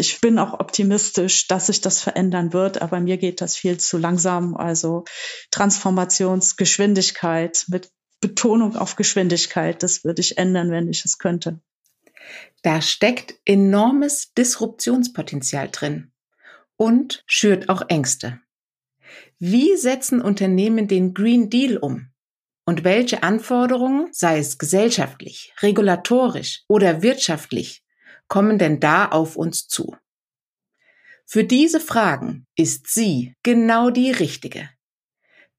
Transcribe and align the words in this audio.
ich 0.00 0.20
bin 0.20 0.38
auch 0.38 0.58
optimistisch, 0.58 1.46
dass 1.46 1.66
sich 1.66 1.82
das 1.82 2.00
verändern 2.00 2.52
wird, 2.52 2.82
aber 2.82 2.98
mir 2.98 3.18
geht 3.18 3.40
das 3.40 3.56
viel 3.56 3.78
zu 3.78 3.98
langsam. 3.98 4.56
Also 4.56 5.04
Transformationsgeschwindigkeit 5.50 7.66
mit 7.68 7.90
Betonung 8.20 8.76
auf 8.76 8.96
Geschwindigkeit, 8.96 9.82
das 9.82 10.02
würde 10.02 10.20
ich 10.20 10.38
ändern, 10.38 10.70
wenn 10.70 10.88
ich 10.88 11.04
es 11.04 11.18
könnte. 11.18 11.60
Da 12.62 12.82
steckt 12.82 13.34
enormes 13.44 14.32
Disruptionspotenzial 14.34 15.68
drin 15.70 16.10
und 16.76 17.22
schürt 17.26 17.68
auch 17.68 17.82
Ängste. 17.88 18.40
Wie 19.38 19.76
setzen 19.76 20.20
Unternehmen 20.20 20.88
den 20.88 21.14
Green 21.14 21.50
Deal 21.50 21.76
um? 21.76 22.08
Und 22.66 22.84
welche 22.84 23.22
Anforderungen, 23.22 24.08
sei 24.12 24.38
es 24.38 24.58
gesellschaftlich, 24.58 25.52
regulatorisch 25.60 26.64
oder 26.68 27.02
wirtschaftlich, 27.02 27.82
kommen 28.30 28.58
denn 28.58 28.80
da 28.80 29.06
auf 29.06 29.36
uns 29.36 29.68
zu? 29.68 29.94
Für 31.26 31.44
diese 31.44 31.80
Fragen 31.80 32.46
ist 32.56 32.88
sie 32.88 33.34
genau 33.42 33.90
die 33.90 34.10
richtige. 34.10 34.70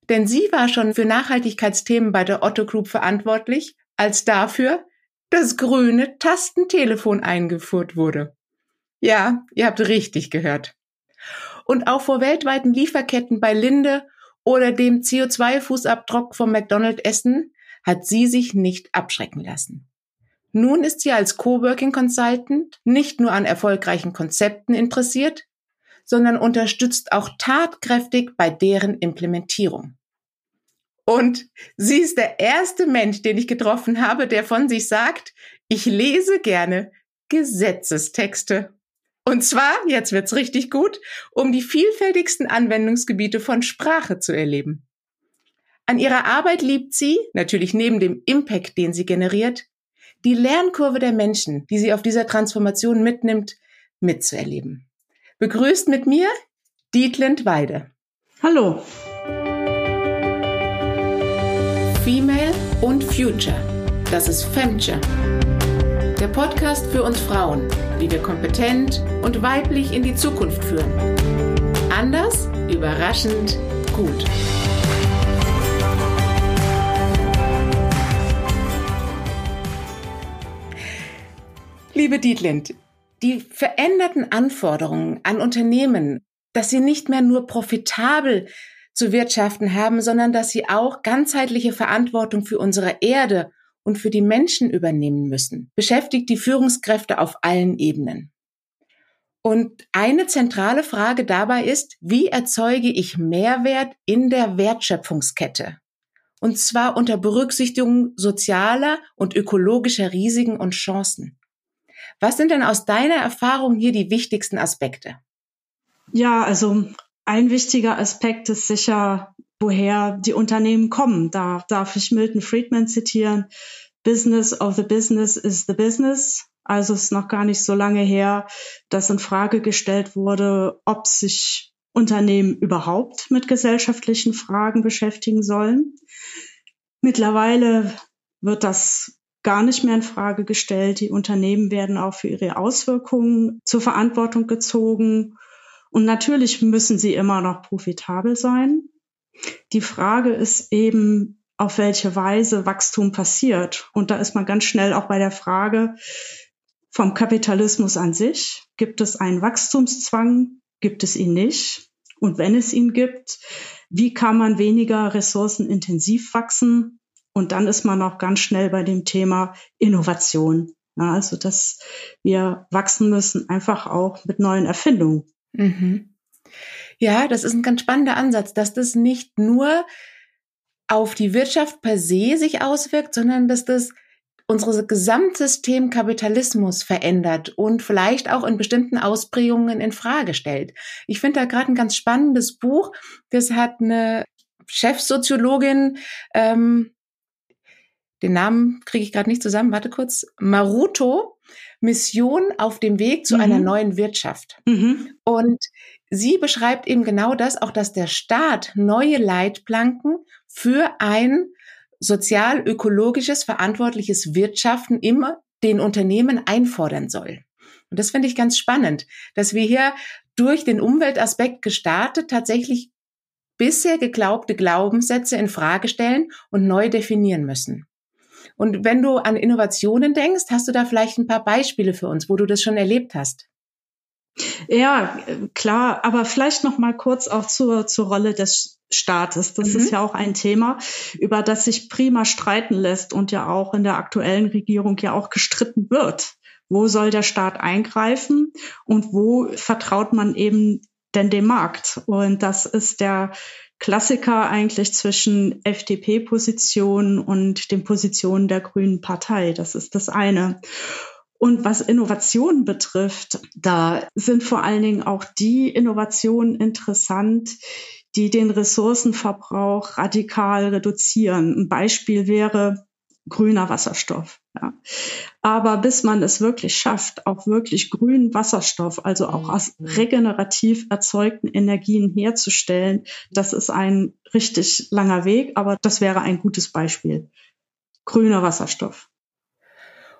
Denn 0.10 0.26
sie 0.26 0.50
war 0.52 0.68
schon 0.68 0.96
für 0.96 1.06
Nachhaltigkeitsthemen 1.06 2.12
bei 2.12 2.24
der 2.24 2.42
Otto 2.42 2.66
Group 2.66 2.88
verantwortlich, 2.88 3.76
als 3.98 4.26
dafür 4.26 4.84
das 5.30 5.58
grüne 5.58 6.18
Tastentelefon 6.18 7.22
eingeführt 7.22 7.96
wurde. 7.96 8.36
Ja, 9.00 9.46
ihr 9.54 9.68
habt 9.68 9.80
richtig 9.82 10.32
gehört. 10.32 10.76
Und 11.66 11.88
auch 11.88 12.02
vor 12.02 12.20
weltweiten 12.22 12.74
Lieferketten 12.74 13.40
bei 13.40 13.54
Linde 13.54 14.08
oder 14.44 14.72
dem 14.72 15.02
CO2-Fußabdruck 15.02 16.36
vom 16.36 16.52
McDonald-Essen 16.52 17.54
hat 17.84 18.06
sie 18.06 18.28
sich 18.28 18.54
nicht 18.54 18.90
abschrecken 18.94 19.44
lassen. 19.44 19.91
Nun 20.54 20.84
ist 20.84 21.02
sie 21.02 21.12
als 21.12 21.38
Coworking 21.38 21.92
Consultant 21.92 22.80
nicht 22.84 23.20
nur 23.20 23.32
an 23.32 23.46
erfolgreichen 23.46 24.14
Konzepten 24.14 24.74
interessiert, 24.74 25.46
sondern 26.04 26.38
unterstützt 26.38 27.12
auch 27.12 27.30
tatkräftig 27.38 28.32
bei 28.36 28.50
deren 28.50 28.98
Implementierung. 29.00 29.98
Und 31.06 31.48
sie 31.78 32.00
ist 32.00 32.18
der 32.18 32.40
erste 32.40 32.86
Mensch, 32.86 33.22
den 33.22 33.38
ich 33.38 33.48
getroffen 33.48 34.06
habe, 34.06 34.28
der 34.28 34.44
von 34.44 34.70
sich 34.70 34.88
sagt, 34.88 35.34
ich 35.68 35.86
lese 35.86 36.40
gerne 36.40 36.92
Gesetzestexte. 37.30 38.74
Und 39.26 39.44
zwar, 39.44 39.74
jetzt 39.88 40.12
wird's 40.12 40.36
richtig 40.36 40.70
gut, 40.70 41.00
um 41.32 41.52
die 41.52 41.62
vielfältigsten 41.62 42.48
Anwendungsgebiete 42.48 43.40
von 43.40 43.62
Sprache 43.62 44.20
zu 44.20 44.34
erleben. 44.34 44.88
An 45.86 46.00
ihrer 46.00 46.26
Arbeit 46.26 46.62
liebt 46.62 46.94
sie, 46.94 47.20
natürlich 47.34 47.74
neben 47.74 48.00
dem 48.00 48.22
Impact, 48.26 48.78
den 48.78 48.94
sie 48.94 49.06
generiert, 49.06 49.66
die 50.24 50.34
Lernkurve 50.34 51.00
der 51.00 51.14
Menschen, 51.14 51.66
die 51.68 51.80
sie 51.80 51.94
auf 51.94 52.02
dieser 52.02 52.28
Transformation 52.28 53.04
mitnimmt, 53.04 53.58
mitzuerleben. 54.00 54.88
Begrüßt 55.40 55.88
mit 55.88 56.06
mir 56.06 56.28
Dietlind 56.94 57.46
Weide. 57.46 57.92
Hallo. 58.44 58.82
Female 62.04 62.54
und 62.82 63.04
Future. 63.04 63.56
Das 64.12 64.28
ist 64.28 64.44
Femture. 64.44 65.00
Der 66.20 66.28
Podcast 66.28 66.86
für 66.88 67.04
uns 67.04 67.20
Frauen, 67.20 67.68
wie 67.98 68.12
wir 68.12 68.22
kompetent 68.22 69.04
und 69.24 69.42
weiblich 69.42 69.92
in 69.92 70.04
die 70.04 70.16
Zukunft 70.16 70.64
führen. 70.64 70.92
Anders, 71.90 72.48
überraschend, 72.70 73.58
gut. 73.96 74.26
Liebe 82.02 82.18
Dietlind, 82.18 82.74
die 83.22 83.42
veränderten 83.42 84.32
Anforderungen 84.32 85.20
an 85.22 85.40
Unternehmen, 85.40 86.26
dass 86.52 86.72
sie 86.72 86.80
nicht 86.80 87.10
mehr 87.10 87.22
nur 87.22 87.46
profitabel 87.46 88.48
zu 88.96 89.12
wirtschaften 89.12 89.76
haben, 89.76 90.02
sondern 90.02 90.34
dass 90.34 90.50
sie 90.50 90.68
auch 90.68 91.04
ganzheitliche 91.04 91.74
Verantwortung 91.74 92.44
für 92.44 92.58
unsere 92.58 92.98
Erde 93.02 93.52
und 93.84 94.00
für 94.00 94.10
die 94.10 94.24
Menschen 94.24 94.72
übernehmen 94.72 95.30
müssen, 95.30 95.70
beschäftigt 95.76 96.28
die 96.30 96.38
Führungskräfte 96.38 97.20
auf 97.20 97.36
allen 97.44 97.78
Ebenen. 97.78 98.32
Und 99.44 99.88
eine 99.92 100.26
zentrale 100.26 100.82
Frage 100.82 101.24
dabei 101.24 101.66
ist, 101.66 101.98
wie 102.02 102.30
erzeuge 102.30 102.90
ich 102.90 103.20
Mehrwert 103.20 103.94
in 104.08 104.32
der 104.32 104.58
Wertschöpfungskette? 104.58 105.78
Und 106.40 106.58
zwar 106.58 106.98
unter 106.98 107.18
Berücksichtigung 107.18 108.14
sozialer 108.16 108.98
und 109.16 109.36
ökologischer 109.36 110.12
Risiken 110.12 110.58
und 110.58 110.72
Chancen. 110.72 111.38
Was 112.22 112.38
sind 112.38 112.52
denn 112.52 112.64
aus 112.64 112.86
deiner 112.86 113.16
Erfahrung 113.16 113.76
hier 113.76 113.92
die 113.92 114.12
wichtigsten 114.12 114.58
Aspekte? 114.58 115.18
Ja, 116.14 116.44
also 116.44 116.86
ein 117.26 117.50
wichtiger 117.50 117.98
Aspekt 117.98 118.48
ist 118.50 118.68
sicher, 118.68 119.36
woher 119.60 120.18
die 120.18 120.34
Unternehmen 120.34 120.90
kommen. 120.90 121.32
Da 121.32 121.66
darf 121.68 121.96
ich 121.96 122.12
Milton 122.12 122.42
Friedman 122.42 122.88
zitieren. 122.88 123.48
Business 124.04 124.60
of 124.60 124.76
the 124.76 124.84
business 124.84 125.36
is 125.36 125.66
the 125.66 125.74
business. 125.74 126.46
Also 126.64 126.94
es 126.94 127.06
ist 127.06 127.12
noch 127.12 127.28
gar 127.28 127.44
nicht 127.44 127.64
so 127.64 127.74
lange 127.74 128.02
her, 128.02 128.48
dass 128.90 129.10
in 129.10 129.20
Frage 129.20 129.62
gestellt 129.62 130.16
wurde, 130.16 130.80
ob 130.86 131.08
sich 131.08 131.74
Unternehmen 131.94 132.56
überhaupt 132.56 133.32
mit 133.32 133.48
gesellschaftlichen 133.48 134.34
Fragen 134.34 134.84
beschäftigen 134.84 135.44
sollen. 135.44 135.96
Mittlerweile 137.02 137.94
wird 138.42 138.64
das 138.64 139.21
gar 139.44 139.64
nicht 139.64 139.84
mehr 139.84 139.96
in 139.96 140.02
Frage 140.02 140.46
gestellt. 140.46 141.00
Die 141.00 141.10
Unternehmen 141.10 141.72
werden 141.72 141.98
auch 141.98 142.14
für 142.14 142.28
ihre 142.28 142.58
Auswirkungen 142.58 143.60
zur 143.66 143.82
Verantwortung 143.82 144.48
gezogen 144.48 145.38
und 145.92 146.06
natürlich 146.06 146.62
müssen 146.62 146.98
sie 146.98 147.14
immer 147.14 147.42
noch 147.42 147.62
profitabel 147.62 148.36
sein. 148.36 148.84
Die 149.74 149.82
Frage 149.82 150.32
ist 150.32 150.72
eben, 150.72 151.44
auf 151.58 151.78
welche 151.78 152.16
Weise 152.16 152.66
Wachstum 152.66 153.12
passiert. 153.12 153.90
Und 153.94 154.10
da 154.10 154.16
ist 154.16 154.34
man 154.34 154.46
ganz 154.46 154.64
schnell 154.64 154.94
auch 154.94 155.08
bei 155.08 155.20
der 155.20 155.30
Frage 155.30 155.96
vom 156.90 157.14
Kapitalismus 157.14 157.98
an 157.98 158.14
sich. 158.14 158.64
Gibt 158.78 159.00
es 159.00 159.18
einen 159.18 159.42
Wachstumszwang? 159.42 160.62
Gibt 160.80 161.04
es 161.04 161.16
ihn 161.16 161.34
nicht? 161.34 161.92
Und 162.20 162.38
wenn 162.38 162.56
es 162.56 162.74
ihn 162.74 162.94
gibt, 162.94 163.40
wie 163.90 164.14
kann 164.14 164.38
man 164.38 164.58
weniger 164.58 165.14
ressourcenintensiv 165.14 166.34
wachsen? 166.34 167.01
Und 167.34 167.52
dann 167.52 167.68
ist 167.68 167.86
man 167.86 168.02
auch 168.02 168.18
ganz 168.18 168.40
schnell 168.40 168.70
bei 168.70 168.84
dem 168.84 169.06
Thema 169.06 169.54
Innovation. 169.78 170.74
Ja, 170.98 171.14
also, 171.14 171.38
dass 171.38 171.80
wir 172.24 172.68
wachsen 172.72 173.10
müssen, 173.10 173.48
einfach 173.50 173.88
auch 173.88 174.26
mit 174.26 174.40
neuen 174.40 174.66
Erfindungen. 174.66 175.24
Mhm. 175.54 176.16
Ja, 177.00 177.28
das 177.28 177.44
ist 177.44 177.54
ein 177.54 177.64
ganz 177.64 177.82
spannender 177.82 178.18
Ansatz, 178.18 178.54
dass 178.54 178.74
das 178.74 178.96
nicht 178.96 179.40
nur 179.40 179.86
auf 180.88 181.16
die 181.16 181.34
Wirtschaft 181.34 181.82
per 181.82 181.98
se 181.98 182.38
sich 182.38 182.62
auswirkt, 182.62 183.16
sondern 183.16 183.48
dass 183.48 183.64
das 183.64 183.92
unser 184.52 184.84
Gesamtsystem 184.84 185.90
Kapitalismus 185.90 186.84
verändert 186.84 187.50
und 187.50 187.82
vielleicht 187.82 188.30
auch 188.30 188.44
in 188.44 188.58
bestimmten 188.58 188.98
Ausprägungen 188.98 189.80
in 189.80 189.94
Frage 189.94 190.34
stellt. 190.34 190.74
Ich 191.08 191.22
finde 191.22 191.40
da 191.40 191.46
gerade 191.46 191.72
ein 191.72 191.76
ganz 191.76 191.96
spannendes 191.96 192.58
Buch. 192.58 192.92
Das 193.30 193.52
hat 193.52 193.80
eine 193.80 194.26
Chefsoziologin, 194.68 195.98
ähm, 196.34 196.92
den 198.22 198.34
Namen 198.34 198.82
kriege 198.86 199.04
ich 199.04 199.12
gerade 199.12 199.30
nicht 199.30 199.42
zusammen, 199.42 199.72
warte 199.72 199.90
kurz, 199.90 200.26
Maruto 200.40 201.38
Mission 201.80 202.44
auf 202.58 202.80
dem 202.80 203.00
Weg 203.00 203.26
zu 203.26 203.36
mhm. 203.36 203.42
einer 203.42 203.60
neuen 203.60 203.98
Wirtschaft. 203.98 204.58
Mhm. 204.66 205.10
Und 205.24 205.64
sie 206.10 206.38
beschreibt 206.38 206.88
eben 206.88 207.04
genau 207.04 207.36
das, 207.36 207.62
auch 207.62 207.72
dass 207.72 207.92
der 207.92 208.08
Staat 208.08 208.72
neue 208.76 209.18
Leitplanken 209.18 210.18
für 210.48 210.92
ein 211.00 211.48
sozial-ökologisches, 212.00 213.44
verantwortliches 213.44 214.34
Wirtschaften 214.36 215.00
immer 215.00 215.42
den 215.64 215.80
Unternehmen 215.80 216.42
einfordern 216.46 217.10
soll. 217.10 217.44
Und 217.90 218.00
das 218.00 218.12
finde 218.12 218.28
ich 218.28 218.36
ganz 218.36 218.58
spannend, 218.58 219.06
dass 219.36 219.54
wir 219.54 219.64
hier 219.64 219.94
durch 220.36 220.64
den 220.64 220.82
Umweltaspekt 220.82 221.62
gestartet 221.62 222.30
tatsächlich 222.30 222.90
bisher 223.58 223.98
geglaubte 223.98 224.56
Glaubenssätze 224.56 225.36
in 225.36 225.48
Frage 225.48 225.88
stellen 225.88 226.30
und 226.50 226.66
neu 226.66 226.90
definieren 226.90 227.46
müssen. 227.46 227.86
Und 228.62 228.86
wenn 228.86 229.02
du 229.02 229.18
an 229.18 229.38
Innovationen 229.38 230.14
denkst, 230.14 230.44
hast 230.52 230.68
du 230.68 230.72
da 230.72 230.86
vielleicht 230.86 231.18
ein 231.18 231.26
paar 231.26 231.44
Beispiele 231.44 231.96
für 231.96 232.08
uns, 232.08 232.30
wo 232.30 232.36
du 232.36 232.46
das 232.46 232.62
schon 232.62 232.78
erlebt 232.78 233.16
hast? 233.16 233.48
Ja, 234.68 235.18
klar, 235.56 236.06
aber 236.06 236.26
vielleicht 236.26 236.64
noch 236.64 236.78
mal 236.78 236.96
kurz 236.96 237.28
auch 237.28 237.48
zur, 237.48 237.88
zur 237.88 238.10
Rolle 238.10 238.36
des 238.36 238.80
Staates. 238.92 239.56
Das 239.56 239.70
mhm. 239.70 239.80
ist 239.80 239.92
ja 239.92 240.00
auch 240.00 240.14
ein 240.14 240.36
Thema, 240.36 240.78
über 241.20 241.42
das 241.42 241.66
sich 241.66 241.90
prima 241.90 242.24
streiten 242.24 242.76
lässt 242.76 243.14
und 243.14 243.32
ja 243.32 243.48
auch 243.48 243.74
in 243.74 243.84
der 243.84 243.98
aktuellen 243.98 244.46
Regierung 244.46 244.96
ja 245.00 245.14
auch 245.14 245.32
gestritten 245.32 245.90
wird. 245.90 246.36
Wo 246.70 246.88
soll 246.88 247.10
der 247.10 247.24
Staat 247.24 247.60
eingreifen 247.60 248.54
und 248.86 249.12
wo 249.12 249.48
vertraut 249.56 250.14
man 250.14 250.36
eben 250.36 250.82
denn 251.16 251.32
dem 251.32 251.48
Markt? 251.48 252.00
Und 252.06 252.44
das 252.44 252.68
ist 252.68 253.02
der 253.02 253.32
Klassiker 253.82 254.48
eigentlich 254.48 254.94
zwischen 254.94 255.60
FDP-Positionen 255.66 257.18
und 257.18 257.72
den 257.72 257.84
Positionen 257.84 258.48
der 258.48 258.62
Grünen 258.62 259.02
Partei. 259.02 259.54
Das 259.54 259.74
ist 259.74 259.96
das 259.96 260.08
eine. 260.08 260.62
Und 261.40 261.66
was 261.66 261.82
Innovationen 261.82 262.64
betrifft, 262.64 263.42
da 263.56 264.08
sind 264.14 264.44
vor 264.44 264.64
allen 264.64 264.84
Dingen 264.84 265.02
auch 265.02 265.26
die 265.26 265.68
Innovationen 265.68 266.54
interessant, 266.56 267.58
die 268.16 268.30
den 268.30 268.52
Ressourcenverbrauch 268.52 269.98
radikal 269.98 270.68
reduzieren. 270.68 271.56
Ein 271.58 271.68
Beispiel 271.68 272.28
wäre 272.28 272.86
grüner 273.30 273.70
Wasserstoff. 273.70 274.40
Ja. 274.60 274.74
Aber 275.42 275.78
bis 275.78 276.04
man 276.04 276.24
es 276.24 276.42
wirklich 276.42 276.76
schafft, 276.76 277.26
auch 277.28 277.48
wirklich 277.48 277.90
grünen 277.90 278.34
Wasserstoff, 278.34 279.06
also 279.06 279.28
auch 279.28 279.50
aus 279.50 279.76
mhm. 279.78 279.86
regenerativ 279.88 280.88
erzeugten 280.90 281.48
Energien 281.48 282.14
herzustellen, 282.16 283.06
das 283.32 283.54
ist 283.54 283.70
ein 283.70 284.14
richtig 284.34 284.88
langer 284.92 285.26
Weg, 285.26 285.54
aber 285.56 285.78
das 285.82 286.02
wäre 286.02 286.22
ein 286.22 286.40
gutes 286.40 286.72
Beispiel. 286.72 287.30
Grüner 288.06 288.42
Wasserstoff. 288.42 289.10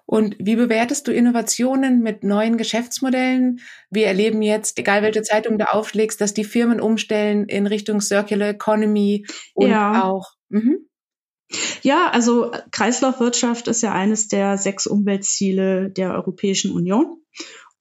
Und 0.06 0.36
wie 0.40 0.58
bewertest 0.58 1.08
du 1.08 1.14
Innovationen 1.14 2.02
mit 2.02 2.24
neuen 2.24 2.58
Geschäftsmodellen? 2.58 3.62
Wir 3.90 4.08
erleben 4.08 4.42
jetzt, 4.42 4.78
egal 4.78 5.04
welche 5.04 5.22
Zeitung 5.22 5.58
du 5.58 5.72
aufschlägst, 5.72 6.20
dass 6.20 6.34
die 6.34 6.44
Firmen 6.44 6.82
umstellen 6.82 7.46
in 7.46 7.66
Richtung 7.66 8.02
Circular 8.02 8.50
Economy 8.50 9.26
und 9.54 9.70
ja. 9.70 10.04
auch. 10.04 10.34
Mhm. 10.50 10.90
Ja, 11.82 12.10
also 12.10 12.52
Kreislaufwirtschaft 12.72 13.68
ist 13.68 13.82
ja 13.82 13.94
eines 13.94 14.28
der 14.28 14.58
sechs 14.58 14.88
Umweltziele 14.88 15.90
der 15.90 16.14
Europäischen 16.14 16.72
Union. 16.72 17.18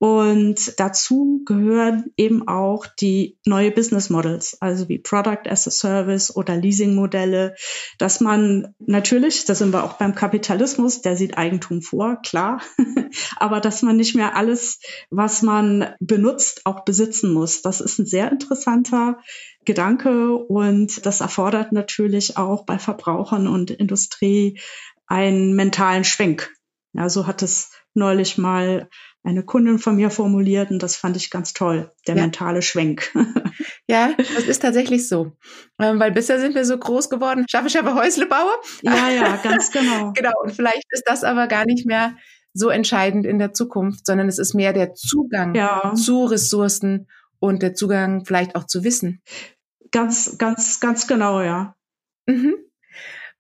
Und 0.03 0.81
dazu 0.81 1.43
gehören 1.45 2.07
eben 2.17 2.49
auch 2.49 2.87
die 2.87 3.37
neue 3.45 3.71
Business 3.71 4.09
Models, 4.09 4.57
also 4.59 4.89
wie 4.89 4.99
Product 4.99 5.43
as 5.47 5.67
a 5.67 5.71
Service 5.71 6.35
oder 6.35 6.57
Leasing-Modelle, 6.57 7.55
dass 7.99 8.23
man 8.23 8.75
natürlich, 8.79 9.45
da 9.45 9.55
sind 9.55 9.75
wir 9.75 9.85
auch 9.85 9.99
beim 9.99 10.15
Kapitalismus, 10.15 11.03
der 11.03 11.19
sieht 11.19 11.37
Eigentum 11.37 11.83
vor, 11.83 12.23
klar, 12.23 12.63
aber 13.37 13.61
dass 13.61 13.83
man 13.83 13.99
nicht 13.99 14.17
mehr 14.17 14.37
alles, 14.37 14.81
was 15.11 15.43
man 15.43 15.95
benutzt, 16.01 16.63
auch 16.65 16.87
besitzen 16.87 17.35
muss. 17.35 17.61
Das 17.61 17.83
ist 17.83 17.99
ein 17.99 18.07
sehr 18.07 18.33
interessanter 18.33 19.19
Gedanke 19.65 20.35
und 20.35 21.05
das 21.05 21.21
erfordert 21.21 21.73
natürlich 21.73 22.37
auch 22.37 22.65
bei 22.65 22.79
Verbrauchern 22.79 23.47
und 23.47 23.71
Industrie 23.71 24.59
einen 25.07 25.55
mentalen 25.55 26.05
Schwenk. 26.05 26.51
Ja, 26.93 27.09
so 27.09 27.27
hat 27.27 27.43
es 27.43 27.71
neulich 27.95 28.39
mal 28.39 28.89
eine 29.23 29.45
Kundin 29.45 29.79
von 29.79 29.97
mir 29.97 30.11
formuliert 30.11 30.71
und 30.71 30.83
das 30.83 30.97
fand 30.97 31.17
ich 31.17 31.31
ganz 31.31 31.53
toll, 31.53 31.91
der 32.07 32.17
ja. 32.17 32.23
mentale 32.23 32.63
Schwenk. 32.63 33.13
ja, 33.87 34.15
das 34.17 34.45
ist 34.45 34.63
tatsächlich 34.63 35.09
so. 35.09 35.33
Ähm, 35.79 36.01
weil 36.01 36.13
bisher 36.13 36.41
sind 36.41 36.55
wir 36.55 36.65
so 36.65 36.79
groß 36.79 37.11
geworden, 37.11 37.45
schaffe, 37.51 37.69
schaffe, 37.69 37.95
Häusle 37.95 38.27
baue. 38.27 38.53
Ja, 38.83 39.11
ja, 39.11 39.37
ganz 39.43 39.71
genau. 39.71 40.13
genau, 40.17 40.33
und 40.43 40.53
vielleicht 40.53 40.85
ist 40.91 41.05
das 41.07 41.23
aber 41.23 41.49
gar 41.49 41.67
nicht 41.67 41.87
mehr 41.87 42.17
so 42.55 42.69
entscheidend 42.69 43.27
in 43.27 43.39
der 43.39 43.53
Zukunft, 43.53 44.07
sondern 44.07 44.29
es 44.29 44.39
ist 44.39 44.55
mehr 44.55 44.73
der 44.73 44.95
Zugang 44.95 45.55
ja. 45.55 45.93
zu 45.95 46.25
Ressourcen 46.25 47.07
und 47.41 47.63
der 47.63 47.75
Zugang 47.75 48.25
vielleicht 48.25 48.55
auch 48.55 48.65
zu 48.65 48.85
Wissen. 48.85 49.23
Ganz, 49.91 50.39
ganz, 50.39 50.79
ganz 50.79 51.07
genau, 51.09 51.43
ja. 51.43 51.75
Mhm. 52.27 52.55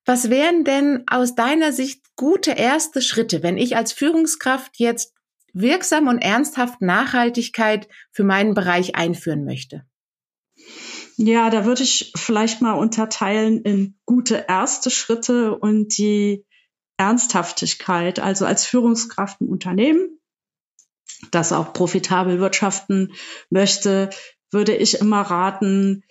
Was 0.05 0.31
wären 0.31 0.65
denn 0.65 1.05
aus 1.07 1.35
deiner 1.35 1.73
Sicht 1.73 2.03
gute 2.17 2.53
erste 2.53 3.03
Schritte, 3.03 3.43
wenn 3.43 3.59
ich 3.59 3.77
als 3.77 3.93
Führungskraft 3.93 4.79
jetzt 4.79 5.15
wirksam 5.53 6.09
und 6.09 6.19
ernsthaft 6.19 6.81
Nachhaltigkeit 6.81 7.89
für 8.11 8.25
meinen 8.25 8.55
Bereich 8.55 8.97
einführen 8.97 9.45
möchte? 9.45 9.85
Ja, 11.17 11.51
da 11.51 11.65
würde 11.65 11.83
ich 11.83 12.13
vielleicht 12.17 12.63
mal 12.63 12.73
unterteilen 12.73 13.61
in 13.63 13.99
gute 14.07 14.47
erste 14.49 14.91
Schritte 14.91 15.57
und 15.57 15.99
die 15.99 16.47
Ernsthaftigkeit. 16.97 18.21
Also 18.21 18.47
als 18.47 18.65
Führungskraft 18.65 19.41
im 19.41 19.49
Unternehmen, 19.49 20.20
das 21.31 21.53
auch 21.53 21.73
profitabel 21.73 22.41
wirtschaften 22.41 23.13
möchte, 23.51 24.11
würde 24.51 24.75
ich 24.75 25.01
immer 25.01 25.23
raten, 25.23 26.03